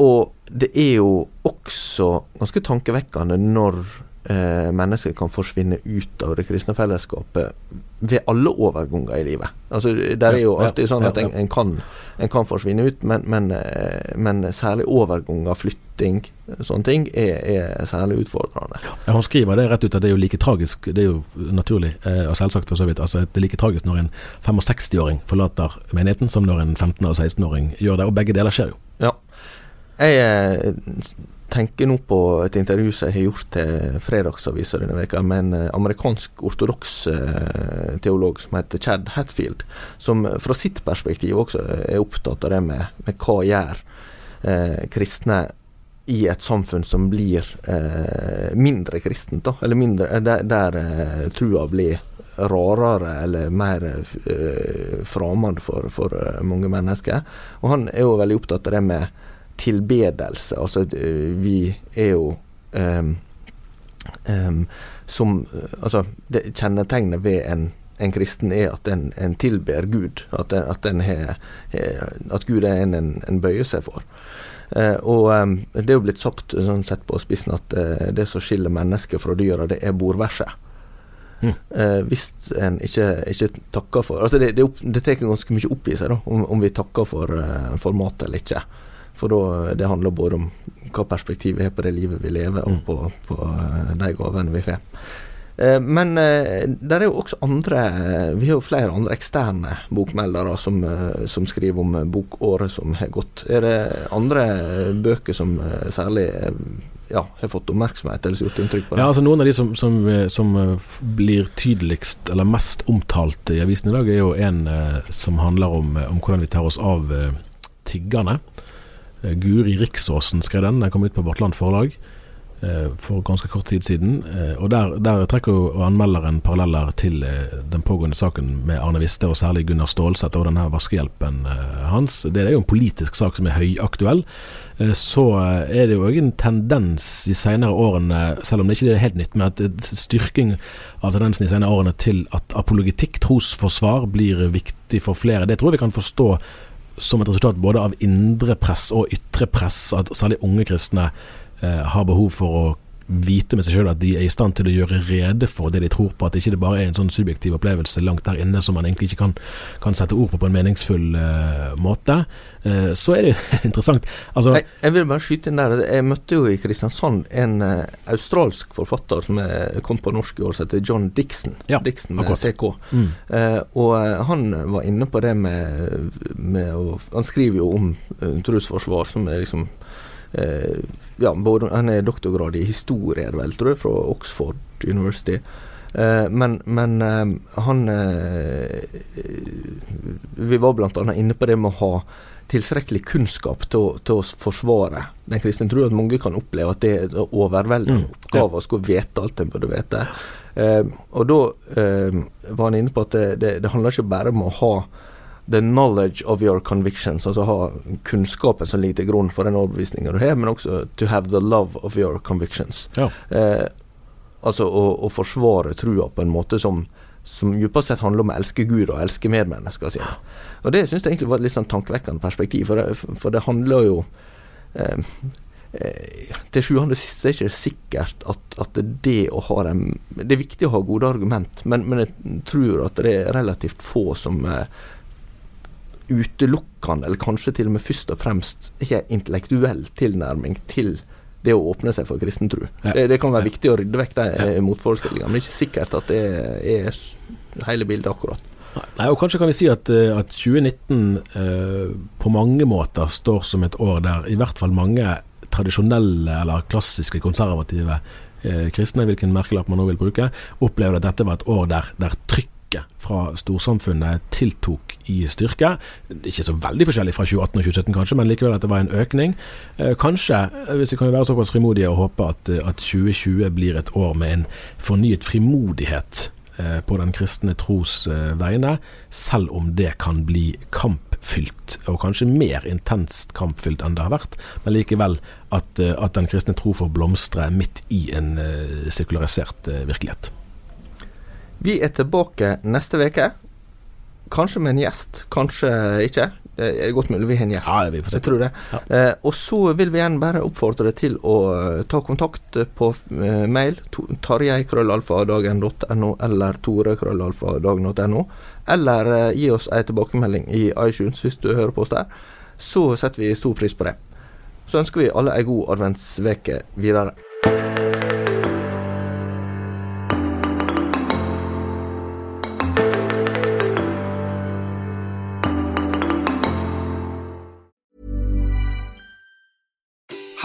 Og 0.04 0.34
det 0.48 0.70
er 0.78 0.98
jo 0.98 1.12
også 1.48 2.10
ganske 2.38 2.62
tankevekkende 2.68 3.38
når 3.40 3.80
eh, 4.28 4.72
mennesker 4.72 5.12
kan 5.12 5.30
forsvinne 5.32 5.78
ut 5.84 6.22
av 6.22 6.36
det 6.36 6.44
kristne 6.48 6.74
fellesskapet 6.76 7.52
ved 7.98 8.18
alle 8.30 8.50
overganger 8.50 9.16
i 9.16 9.24
livet. 9.24 9.48
Altså, 9.70 9.92
Det 9.92 10.22
er 10.22 10.38
jo 10.38 10.54
alltid 10.62 10.88
sånn 10.88 11.06
at 11.08 11.18
en, 11.18 11.32
en, 11.34 11.48
kan, 11.50 11.72
en 12.18 12.30
kan, 12.30 12.46
forsvinne 12.46 12.84
ut, 12.86 13.02
men, 13.02 13.24
men, 13.26 13.50
eh, 13.50 14.14
men, 14.16 14.44
særlig 14.54 14.86
overganger, 14.86 15.54
flytting, 15.58 16.20
sånne 16.60 16.86
ting, 16.86 17.08
er, 17.14 17.40
er 17.80 17.88
særlig 17.90 18.20
utfordrende. 18.22 18.78
Ja, 18.84 19.12
Han 19.12 19.24
skriver 19.26 19.58
det 19.58 19.66
rett 19.72 19.84
ut 19.84 19.94
at 19.94 20.04
det 20.04 20.12
er 20.12 20.14
jo 20.14 20.20
like 20.20 20.38
tragisk, 20.38 20.86
det 20.86 21.02
er 21.02 21.08
jo 21.10 21.22
naturlig, 21.34 21.96
eh, 22.04 22.26
og 22.28 22.36
selvsagt 22.38 22.70
for 22.70 22.78
så 22.78 22.86
vidt, 22.86 23.00
altså 23.00 23.24
det 23.24 23.40
er 23.40 23.46
like 23.48 23.58
tragisk 23.58 23.88
når 23.88 24.04
en 24.04 24.12
65-åring 24.46 25.22
forlater 25.26 25.74
menigheten 25.92 26.30
som 26.30 26.46
når 26.46 26.62
en 26.62 26.76
15- 26.76 27.02
eller 27.02 27.18
16-åring 27.18 27.72
gjør 27.82 27.98
det, 27.98 28.06
og 28.06 28.14
begge 28.14 28.36
deler 28.36 28.54
skjer 28.54 28.70
jo. 28.74 28.78
Ja. 29.02 29.16
Jeg 29.98 30.22
eh, 30.22 30.74
tenker 31.48 31.88
nå 31.88 31.98
på 32.08 32.20
et 32.44 32.56
intervju 32.60 32.92
som 32.92 33.08
jeg 33.08 33.16
har 33.16 33.26
gjort 33.28 33.50
til 33.56 34.00
Fredagsavisa 34.04 34.80
denne 34.82 34.96
veka 34.98 35.22
med 35.24 35.44
en 35.44 35.54
eh, 35.56 35.70
amerikansk 35.76 36.42
ortodoks 36.44 36.94
eh, 37.12 37.94
teolog 38.04 38.40
som 38.42 38.58
heter 38.58 38.82
Chad 38.84 39.12
Hatfield, 39.16 39.64
som 39.98 40.26
fra 40.38 40.56
sitt 40.56 40.82
perspektiv 40.84 41.44
også 41.44 41.64
er 41.88 42.02
opptatt 42.02 42.44
av 42.44 42.56
det 42.56 42.60
med, 42.68 43.00
med 43.06 43.24
hva 43.24 43.38
gjør 43.48 43.80
eh, 44.42 44.82
kristne 44.92 45.46
i 46.08 46.22
et 46.28 46.40
samfunn 46.40 46.84
som 46.84 47.10
blir 47.12 47.44
eh, 47.68 48.54
mindre 48.56 49.00
kristent, 49.04 49.44
da, 49.44 49.58
eller 49.60 49.76
mindre, 49.76 50.20
der, 50.24 50.44
der 50.48 50.78
eh, 50.80 51.24
trua 51.36 51.66
blir 51.68 51.98
rarere 52.38 53.12
eller 53.26 53.50
mer 53.50 53.84
eh, 53.90 55.02
fremmed 55.04 55.60
for, 55.62 55.90
for 55.92 56.14
mange 56.40 56.70
mennesker. 56.72 57.26
Og 57.60 57.72
han 57.74 57.88
er 57.92 58.06
jo 58.06 58.16
veldig 58.20 58.38
opptatt 58.40 58.70
av 58.70 58.78
det 58.78 58.84
med 58.88 59.26
tilbedelse. 59.58 60.56
Altså, 60.58 60.84
vi 61.42 61.76
er 61.96 62.12
jo 62.14 62.36
um, 62.72 63.16
um, 64.28 64.66
som 65.06 65.46
Altså, 65.82 66.04
det 66.28 66.54
kjennetegnet 66.54 67.24
ved 67.24 67.42
en, 67.46 67.72
en 67.98 68.12
kristen 68.12 68.52
er 68.52 68.72
at 68.72 68.88
en, 68.88 69.12
en 69.16 69.34
tilber 69.34 69.86
Gud. 69.86 70.24
At, 70.32 70.52
en, 70.52 70.62
at, 70.70 70.86
en 70.86 71.00
he, 71.00 71.16
he, 71.72 71.82
at 72.30 72.46
Gud 72.46 72.64
er 72.64 72.82
en 72.82 72.94
en, 72.94 73.40
bøyer 73.40 73.64
seg 73.64 73.84
for. 73.88 74.04
Uh, 74.76 74.96
og 75.02 75.30
um, 75.32 75.58
det 75.72 75.88
er 75.88 75.96
jo 75.96 76.04
blitt 76.04 76.20
sagt 76.20 76.52
sånn 76.52 76.84
sett 76.84 77.06
på 77.08 77.18
spissen 77.18 77.54
at 77.56 77.72
uh, 77.72 78.10
det 78.12 78.26
som 78.28 78.42
skiller 78.44 78.72
mennesket 78.72 79.22
fra 79.22 79.36
dyra, 79.38 79.66
det 79.66 79.80
er 79.80 79.96
bordverset. 79.96 80.50
Mm. 81.40 81.54
Uh, 81.72 82.00
hvis 82.10 82.26
en 82.58 82.76
ikke, 82.82 83.06
ikke, 83.30 83.46
takker 83.70 84.02
for 84.02 84.24
Altså 84.26 84.40
Det, 84.42 84.48
det, 84.56 84.64
det 84.82 85.04
tar 85.06 85.20
ganske 85.20 85.54
mye 85.54 85.68
opp 85.70 85.86
i 85.86 85.94
seg 85.94 86.10
da, 86.10 86.16
om, 86.26 86.42
om 86.50 86.58
vi 86.58 86.72
takker 86.74 87.06
for, 87.06 87.32
for 87.78 87.96
mat 87.96 88.26
eller 88.26 88.42
ikke. 88.42 88.64
For 89.18 89.32
da, 89.32 89.74
det 89.74 89.90
handler 89.90 90.14
både 90.14 90.38
om 90.38 90.50
hva 90.94 91.04
perspektiv 91.08 91.58
vi 91.58 91.66
har 91.66 91.74
på 91.74 91.84
det 91.84 91.94
livet 91.96 92.22
vi 92.22 92.32
lever, 92.32 92.64
og 92.64 92.78
mm. 92.78 92.82
på, 92.86 92.98
på 93.28 93.38
eh, 93.46 93.94
de 93.98 94.12
gavene 94.18 94.54
vi 94.54 94.64
får. 94.64 94.78
Eh, 95.58 95.78
men 95.82 96.14
eh, 96.20 96.66
det 96.68 96.98
er 96.98 97.08
jo 97.08 97.16
også 97.18 97.40
andre 97.42 97.80
Vi 98.38 98.46
har 98.46 98.60
jo 98.60 98.62
flere 98.62 98.92
andre 98.94 99.16
eksterne 99.16 99.74
bokmeldere 99.90 100.54
som, 100.60 100.78
som 101.26 101.48
skriver 101.50 101.82
om 101.82 101.98
bokåret 102.12 102.72
som 102.72 102.94
har 103.00 103.10
gått. 103.14 103.44
Er 103.50 103.64
det 103.66 103.78
andre 104.14 104.44
bøker 105.02 105.36
som 105.36 105.58
særlig 105.94 106.28
ja, 107.08 107.24
har 107.40 107.50
fått 107.50 107.72
oppmerksomhet 107.72 108.26
eller 108.26 108.44
gjort 108.44 108.62
inntrykk 108.62 108.88
på 108.88 108.96
det? 108.96 109.02
Ja, 109.02 109.08
altså 109.10 109.24
Noen 109.24 109.42
av 109.42 109.48
de 109.48 109.56
som, 109.56 109.72
som, 109.78 109.98
som, 110.30 110.54
blir 111.18 111.48
tydeligst 111.56 112.30
eller 112.30 112.46
mest 112.46 112.84
omtalt 112.86 113.50
i 113.50 113.62
avisen 113.64 113.90
i 113.90 113.96
dag, 113.96 114.08
er 114.12 114.20
jo 114.20 114.34
en 114.36 114.62
som 115.10 115.40
handler 115.40 115.80
om, 115.80 115.96
om 116.04 116.20
hvordan 116.20 116.44
vi 116.44 116.52
tar 116.52 116.68
oss 116.68 116.78
av 116.78 117.08
tiggerne. 117.88 118.36
Eh, 119.22 119.34
Guri 119.34 119.76
Riksåsen 119.78 120.42
skrev 120.42 120.62
den. 120.62 120.80
Den 120.80 120.90
kom 120.90 121.04
ut 121.04 121.14
på 121.14 121.22
Vårt 121.22 121.40
Land 121.40 121.54
forlag 121.54 121.98
eh, 122.62 122.86
for 122.98 123.22
ganske 123.22 123.48
kort 123.48 123.66
tid 123.66 123.84
siden. 123.84 124.22
Eh, 124.22 124.54
og 124.62 124.70
Der, 124.70 124.98
der 124.98 125.26
trekker 125.26 125.52
jo 125.52 125.82
anmelderen 125.82 126.40
paralleller 126.40 126.92
til 126.96 127.24
den 127.70 127.82
pågående 127.82 128.16
saken 128.16 128.62
med 128.66 128.78
Arne 128.78 129.02
Viste, 129.02 129.26
og 129.26 129.36
særlig 129.36 129.66
Gunnar 129.66 129.90
Stålseth 129.90 130.38
og 130.38 130.46
denne 130.46 130.68
vaskehjelpen 130.70 131.44
hans. 131.90 132.22
Det 132.22 132.44
er 132.44 132.54
jo 132.54 132.62
en 132.62 132.70
politisk 132.70 133.18
sak 133.18 133.36
som 133.36 133.46
er 133.46 133.58
høyaktuell. 133.58 134.24
Så 134.94 135.24
er 135.66 135.88
det 135.88 135.96
jo 135.96 136.06
òg 136.06 136.20
en 136.20 136.32
tendens 136.38 137.26
i 137.26 137.34
senere 137.34 137.74
årene, 137.74 138.36
selv 138.46 138.62
om 138.62 138.68
det 138.68 138.78
ikke 138.78 138.92
er 138.94 139.02
helt 139.02 139.18
nytt, 139.18 139.34
men 139.34 139.48
at 139.48 139.62
styrking 139.82 140.54
av 141.02 141.16
tendensen 141.16 141.48
i 141.48 141.50
senere 141.50 141.74
årene 141.74 141.96
til 141.98 142.28
at 142.36 142.54
apologitikk, 142.54 143.18
trosforsvar, 143.24 144.06
blir 144.06 144.46
viktig 144.54 145.02
for 145.02 145.18
flere. 145.18 145.48
Det 145.50 145.58
tror 145.58 145.72
jeg 145.72 145.80
vi 145.80 145.84
kan 145.88 145.98
forstå 145.98 146.28
som 147.00 147.22
et 147.22 147.30
resultat 147.30 147.60
både 147.62 147.82
av 147.82 147.96
indre 148.04 148.56
press 148.58 148.88
og 148.94 149.12
ytre 149.14 149.48
press, 149.50 149.92
at 149.96 150.10
særlig 150.16 150.40
unge 150.44 150.66
kristne 150.68 151.10
eh, 151.62 151.82
har 151.94 152.06
behov 152.08 152.30
for 152.38 152.60
å 152.60 152.66
vite 153.08 153.56
med 153.56 153.64
seg 153.64 153.78
sjøl 153.78 153.88
at 153.88 154.00
de 154.02 154.12
er 154.18 154.26
i 154.26 154.32
stand 154.32 154.58
til 154.58 154.68
å 154.68 154.72
gjøre 154.74 155.00
rede 155.08 155.48
for 155.50 155.72
det 155.72 155.80
de 155.84 155.88
tror 155.92 156.12
på, 156.12 156.28
at 156.28 156.36
ikke 156.36 156.52
det 156.52 156.60
bare 156.60 156.82
er 156.82 156.90
en 156.90 156.98
sånn 156.98 157.12
subjektiv 157.12 157.56
opplevelse 157.56 158.02
langt 158.04 158.26
der 158.28 158.40
inne 158.42 158.60
som 158.64 158.76
man 158.76 158.84
egentlig 158.84 159.10
ikke 159.10 159.22
kan, 159.22 159.34
kan 159.82 159.96
sette 159.96 160.16
ord 160.16 160.32
på 160.32 160.40
på 160.42 160.48
en 160.48 160.54
meningsfull 160.54 161.16
uh, 161.16 161.72
måte. 161.80 162.20
Uh, 162.66 162.92
så 162.98 163.16
er 163.16 163.30
det 163.30 163.34
interessant. 163.68 164.06
Altså, 164.34 164.58
jeg, 164.58 164.68
jeg, 164.82 164.94
vil 164.96 165.08
bare 165.08 165.24
skyte 165.24 165.52
inn 165.52 165.62
der. 165.62 165.76
Jeg 165.86 166.06
møtte 166.06 166.38
jo 166.38 166.50
i 166.50 166.58
Kristiansand 166.60 167.30
en 167.32 167.56
uh, 167.64 167.86
australsk 168.12 168.76
forfatter 168.76 169.24
som 169.24 169.40
kom 169.84 170.00
på 170.02 170.12
norsk 170.14 170.42
i 170.42 170.46
år, 170.46 170.54
som 170.56 170.68
heter 170.68 170.84
John 170.84 171.08
Dixon. 171.16 171.56
Ja, 171.70 171.80
Dixon 171.84 172.18
med 172.18 172.28
CK. 172.38 172.64
Mm. 172.92 173.08
og 173.80 173.92
han 174.28 174.42
var 174.72 174.84
inne 174.86 175.06
på 175.10 175.20
det 175.24 175.32
med, 175.36 176.12
med 176.34 176.74
å 176.74 176.98
Han 177.12 177.26
skriver 177.26 177.60
jo 177.60 177.70
om 177.74 177.88
trosforsvar, 178.44 179.08
som 179.08 179.28
er 179.30 179.42
liksom 179.42 179.66
ja, 181.16 181.34
både, 181.34 181.70
Han 181.72 181.88
er 181.88 182.04
doktorgrad 182.06 182.56
i 182.56 182.66
historie, 182.68 183.30
vel, 183.34 183.52
tror 183.56 183.72
jeg, 183.72 183.80
fra 183.82 183.94
Oxford 184.12 184.84
University. 184.84 185.40
Uh, 185.94 186.28
men, 186.28 186.58
men 186.68 187.02
uh, 187.02 187.62
han 187.64 187.78
Vi 190.36 190.58
var 190.60 190.74
bl.a. 190.76 191.14
inne 191.14 191.34
på 191.34 191.48
det 191.48 191.56
med 191.56 191.72
å 191.72 191.78
ha 191.78 192.02
tilstrekkelig 192.48 193.02
kunnskap 193.04 193.66
til, 193.68 193.98
til 194.08 194.20
å 194.20 194.26
forsvare 194.40 195.02
den 195.28 195.40
kristne 195.42 195.68
tro. 195.68 195.84
At 195.84 195.96
mange 195.96 196.20
kan 196.20 196.36
oppleve 196.36 196.72
at 196.72 196.84
det 196.84 196.92
er 196.94 197.08
en 197.08 197.26
overveldende 197.26 198.06
mm, 198.06 198.14
oppgave 198.14 198.56
å 198.56 198.64
skulle 198.64 198.88
vite 198.88 199.20
alt 199.20 199.42
en 199.42 199.52
burde 199.52 199.68
vite. 199.68 200.06
og 201.12 201.26
da 201.28 201.36
var 202.48 202.62
han 202.70 202.78
inne 202.78 202.94
på 202.94 203.04
at 203.04 203.12
det, 203.12 203.26
det, 203.42 203.52
det 203.62 203.72
handler 203.74 203.92
ikke 203.92 204.08
bare 204.08 204.32
om 204.32 204.46
å 204.46 204.54
ha 204.62 204.72
the 205.50 205.60
knowledge 205.60 206.22
of 206.22 206.42
your 206.42 206.60
convictions, 206.60 207.26
altså 207.26 207.44
ha 207.48 207.58
kunnskapen 208.04 208.68
som 208.68 208.80
ligger 208.80 209.02
til 209.02 209.10
grunn 209.12 209.30
for 209.32 209.48
den 209.48 209.56
overbevisninga 209.56 210.12
du 210.12 210.20
har, 210.20 210.36
men 210.36 210.52
også 210.52 210.84
to 211.00 211.08
have 211.08 211.32
the 211.32 211.40
love 211.40 211.80
of 211.82 211.96
your 211.96 212.18
convictions. 212.20 212.88
Ja. 212.96 213.08
Eh, 213.30 213.64
altså 214.40 214.68
å, 214.68 214.84
å, 215.06 215.10
forsvare 215.12 215.72
trua 215.78 216.10
på 216.12 216.24
en 216.24 216.32
måte 216.32 216.60
som 216.60 216.86
som 217.28 217.52
djupest 217.52 217.90
sett 217.90 218.00
handler 218.00 218.24
om 218.24 218.30
å 218.32 218.36
elske 218.38 218.64
Gud 218.64 218.88
og 218.88 219.02
elske 219.02 219.28
medmennesker 219.28 219.92
sine. 219.92 220.14
Og 220.62 220.72
Det 220.72 220.86
syns 220.88 221.04
jeg 221.04 221.12
egentlig 221.12 221.28
var 221.28 221.42
et 221.42 221.44
litt 221.44 221.52
sånn 221.52 221.68
tankevekkende 221.68 222.22
perspektiv, 222.24 222.70
for 222.70 222.80
det, 222.80 222.94
for 223.20 223.34
det 223.34 223.42
handler 223.44 223.84
jo 223.84 223.98
eh, 224.72 225.02
eh, 225.76 226.38
Til 226.54 226.64
sjuende 226.64 226.96
og 226.96 227.00
sist 227.00 227.26
er 227.26 227.36
det 227.36 227.50
ikke 227.50 227.58
sikkert 227.58 228.24
at, 228.32 228.56
at 228.64 228.80
det 229.04 229.28
å 229.28 229.42
ha 229.50 229.66
dem 229.68 229.82
Det 230.14 230.38
er 230.38 230.40
viktig 230.40 230.70
å 230.70 230.72
ha 230.78 230.80
gode 230.88 231.10
argument, 231.10 231.66
men, 231.68 231.84
men 231.90 232.06
jeg 232.06 232.40
tror 232.48 232.86
at 232.86 233.02
det 233.02 233.12
er 233.12 233.36
relativt 233.36 233.84
få 233.84 234.06
som 234.16 234.40
eh, 234.48 234.64
utelukkende, 236.08 237.08
eller 237.08 237.20
kanskje 237.20 237.54
til 237.58 237.70
og 237.70 237.76
med 237.76 237.84
først 237.84 238.12
og 238.14 238.20
fremst, 238.20 238.72
ikke 238.84 239.04
intellektuell 239.14 239.86
tilnærming 239.98 240.58
til 240.70 240.96
det 241.46 241.54
å 241.54 241.62
åpne 241.70 241.92
seg 241.94 242.08
for 242.08 242.20
kristen 242.20 242.50
tro. 242.50 242.66
Ja. 242.82 242.94
Det, 242.96 243.08
det, 243.12 243.20
kan 243.22 243.32
være 243.34 243.46
ja. 243.46 243.50
viktig 243.52 243.70
å 243.70 243.78
rydde 243.78 244.00
vekk 244.00 244.14
de 244.18 244.28
ja. 244.28 244.46
Eh, 244.48 244.60
motforestillingene, 244.64 245.30
men 245.30 245.38
det 245.38 245.44
er 245.44 245.46
ikke 245.46 245.58
sikkert 245.60 245.98
at 246.00 246.10
det 246.10 246.22
er 246.74 247.02
hele 247.68 247.88
bildet 247.88 248.10
akkurat. 248.10 248.54
Nei, 248.98 249.08
og 249.08 249.18
Kanskje 249.18 249.40
kan 249.40 249.50
vi 249.50 249.56
si 249.56 249.68
at, 249.70 249.88
eh, 249.90 250.12
at 250.14 250.34
2019 250.34 251.18
eh, 251.38 251.94
på 252.20 252.32
mange 252.34 252.66
måter 252.68 253.10
står 253.10 253.46
som 253.46 253.64
et 253.66 253.78
år 253.80 254.02
der 254.04 254.28
i 254.30 254.36
hvert 254.38 254.58
fall 254.60 254.74
mange 254.74 255.06
tradisjonelle 255.54 256.42
eller 256.42 256.66
klassiske 256.70 257.20
konservative 257.24 258.00
eh, 258.42 258.68
kristne, 258.74 259.06
hvilken 259.08 259.32
merkelapp 259.34 259.70
man 259.70 259.80
nå 259.80 259.88
vil 259.90 260.00
bruke, 260.00 260.28
opplever 260.64 260.98
at 260.98 261.08
dette 261.08 261.26
var 261.26 261.40
et 261.40 261.48
år 261.48 261.66
der, 261.72 261.90
der 262.02 262.16
trykk 262.30 262.52
trykket 262.68 262.84
fra 262.98 263.36
storsamfunnet 263.36 264.20
tiltok 264.30 264.98
i 265.06 265.26
styrke. 265.28 265.78
Ikke 266.24 266.44
så 266.44 266.52
veldig 266.52 266.86
forskjellig 266.86 267.14
fra 267.14 267.24
2018 267.24 267.58
og 267.58 267.64
2017 267.64 267.94
kanskje, 267.94 268.16
men 268.16 268.28
likevel 268.28 268.54
at 268.54 268.62
det 268.62 268.70
var 268.70 268.80
en 268.80 268.92
økning. 268.92 269.34
Eh, 269.78 269.94
kanskje, 269.96 270.50
eh, 270.68 270.76
hvis 270.76 270.92
vi 270.92 270.96
kan 270.96 271.12
være 271.12 271.24
såpass 271.24 271.50
frimodige 271.50 271.88
og 271.88 271.96
håpe 271.96 272.28
at, 272.28 272.48
eh, 272.48 272.68
at 272.68 272.76
2020 272.76 273.50
blir 273.50 273.76
et 273.76 273.90
år 273.94 274.14
med 274.14 274.32
en 274.32 274.46
fornyet 274.78 275.24
frimodighet 275.24 276.30
på 276.88 276.96
den 276.98 277.12
kristne 277.12 277.54
tros 277.54 278.08
vegne, 278.08 278.80
selv 279.10 279.48
om 279.52 279.76
det 279.76 279.96
kan 279.98 280.24
bli 280.26 280.56
kampfylt, 280.72 281.78
og 281.86 282.00
kanskje 282.00 282.26
mer 282.26 282.66
intenst 282.66 283.32
kampfylt 283.32 283.80
enn 283.80 283.94
det 283.94 284.02
har 284.02 284.10
vært, 284.10 284.34
men 284.64 284.74
likevel 284.74 285.20
at, 285.52 285.78
at 285.78 286.14
den 286.14 286.26
kristne 286.26 286.56
tro 286.56 286.72
får 286.72 286.90
blomstre 286.90 287.48
midt 287.52 287.82
i 287.90 288.10
en 288.10 288.40
sekularisert 288.90 289.70
virkelighet. 289.86 290.32
Vi 291.64 291.78
er 291.82 291.90
tilbake 291.94 292.58
neste 292.62 293.00
uke. 293.02 293.30
Kanskje 294.30 294.60
med 294.60 294.76
en 294.76 294.82
gjest, 294.82 295.24
kanskje 295.32 295.70
ikke. 296.04 296.30
Det 296.58 296.68
er 296.82 296.90
godt 296.90 297.10
mulig 297.12 297.28
vi 297.28 297.36
har 297.38 297.46
en 297.46 297.52
gjest. 297.54 297.68
Ja, 297.70 297.90
vi. 297.94 298.00
Jeg 298.02 298.22
tror 298.26 298.40
det. 298.42 298.48
Ja. 298.72 298.78
Eh, 298.96 299.12
og 299.22 299.34
så 299.34 299.60
vil 299.78 299.92
vi 299.94 300.00
igjen 300.00 300.18
bare 300.18 300.42
oppfordre 300.42 300.88
deg 300.88 300.96
til 300.98 301.14
å 301.22 301.34
eh, 301.54 301.84
ta 301.86 302.00
kontakt 302.02 302.58
på 302.78 302.88
eh, 303.14 303.44
mail. 303.46 303.78
tarjei.krøllalfa.dagen.no 304.26 306.10
eller 306.26 306.58
tore.krøllalfa.dagen.no. 306.66 308.26
Eller 308.74 309.12
eh, 309.14 309.30
gi 309.38 309.52
oss 309.54 309.70
ei 309.70 309.84
tilbakemelding 309.86 310.50
i 310.50 310.64
iTunes 310.74 311.22
hvis 311.22 311.38
du 311.38 311.52
hører 311.54 311.70
på 311.76 311.86
oss 311.86 311.94
der. 311.94 312.10
Så 312.58 312.90
setter 312.98 313.22
vi 313.22 313.32
stor 313.38 313.54
pris 313.54 313.78
på 313.78 313.86
det. 313.86 313.94
Så 314.66 314.82
ønsker 314.82 315.06
vi 315.06 315.12
alle 315.14 315.38
ei 315.38 315.46
god 315.46 315.76
adventsveke 315.76 316.64
videre. 316.74 317.14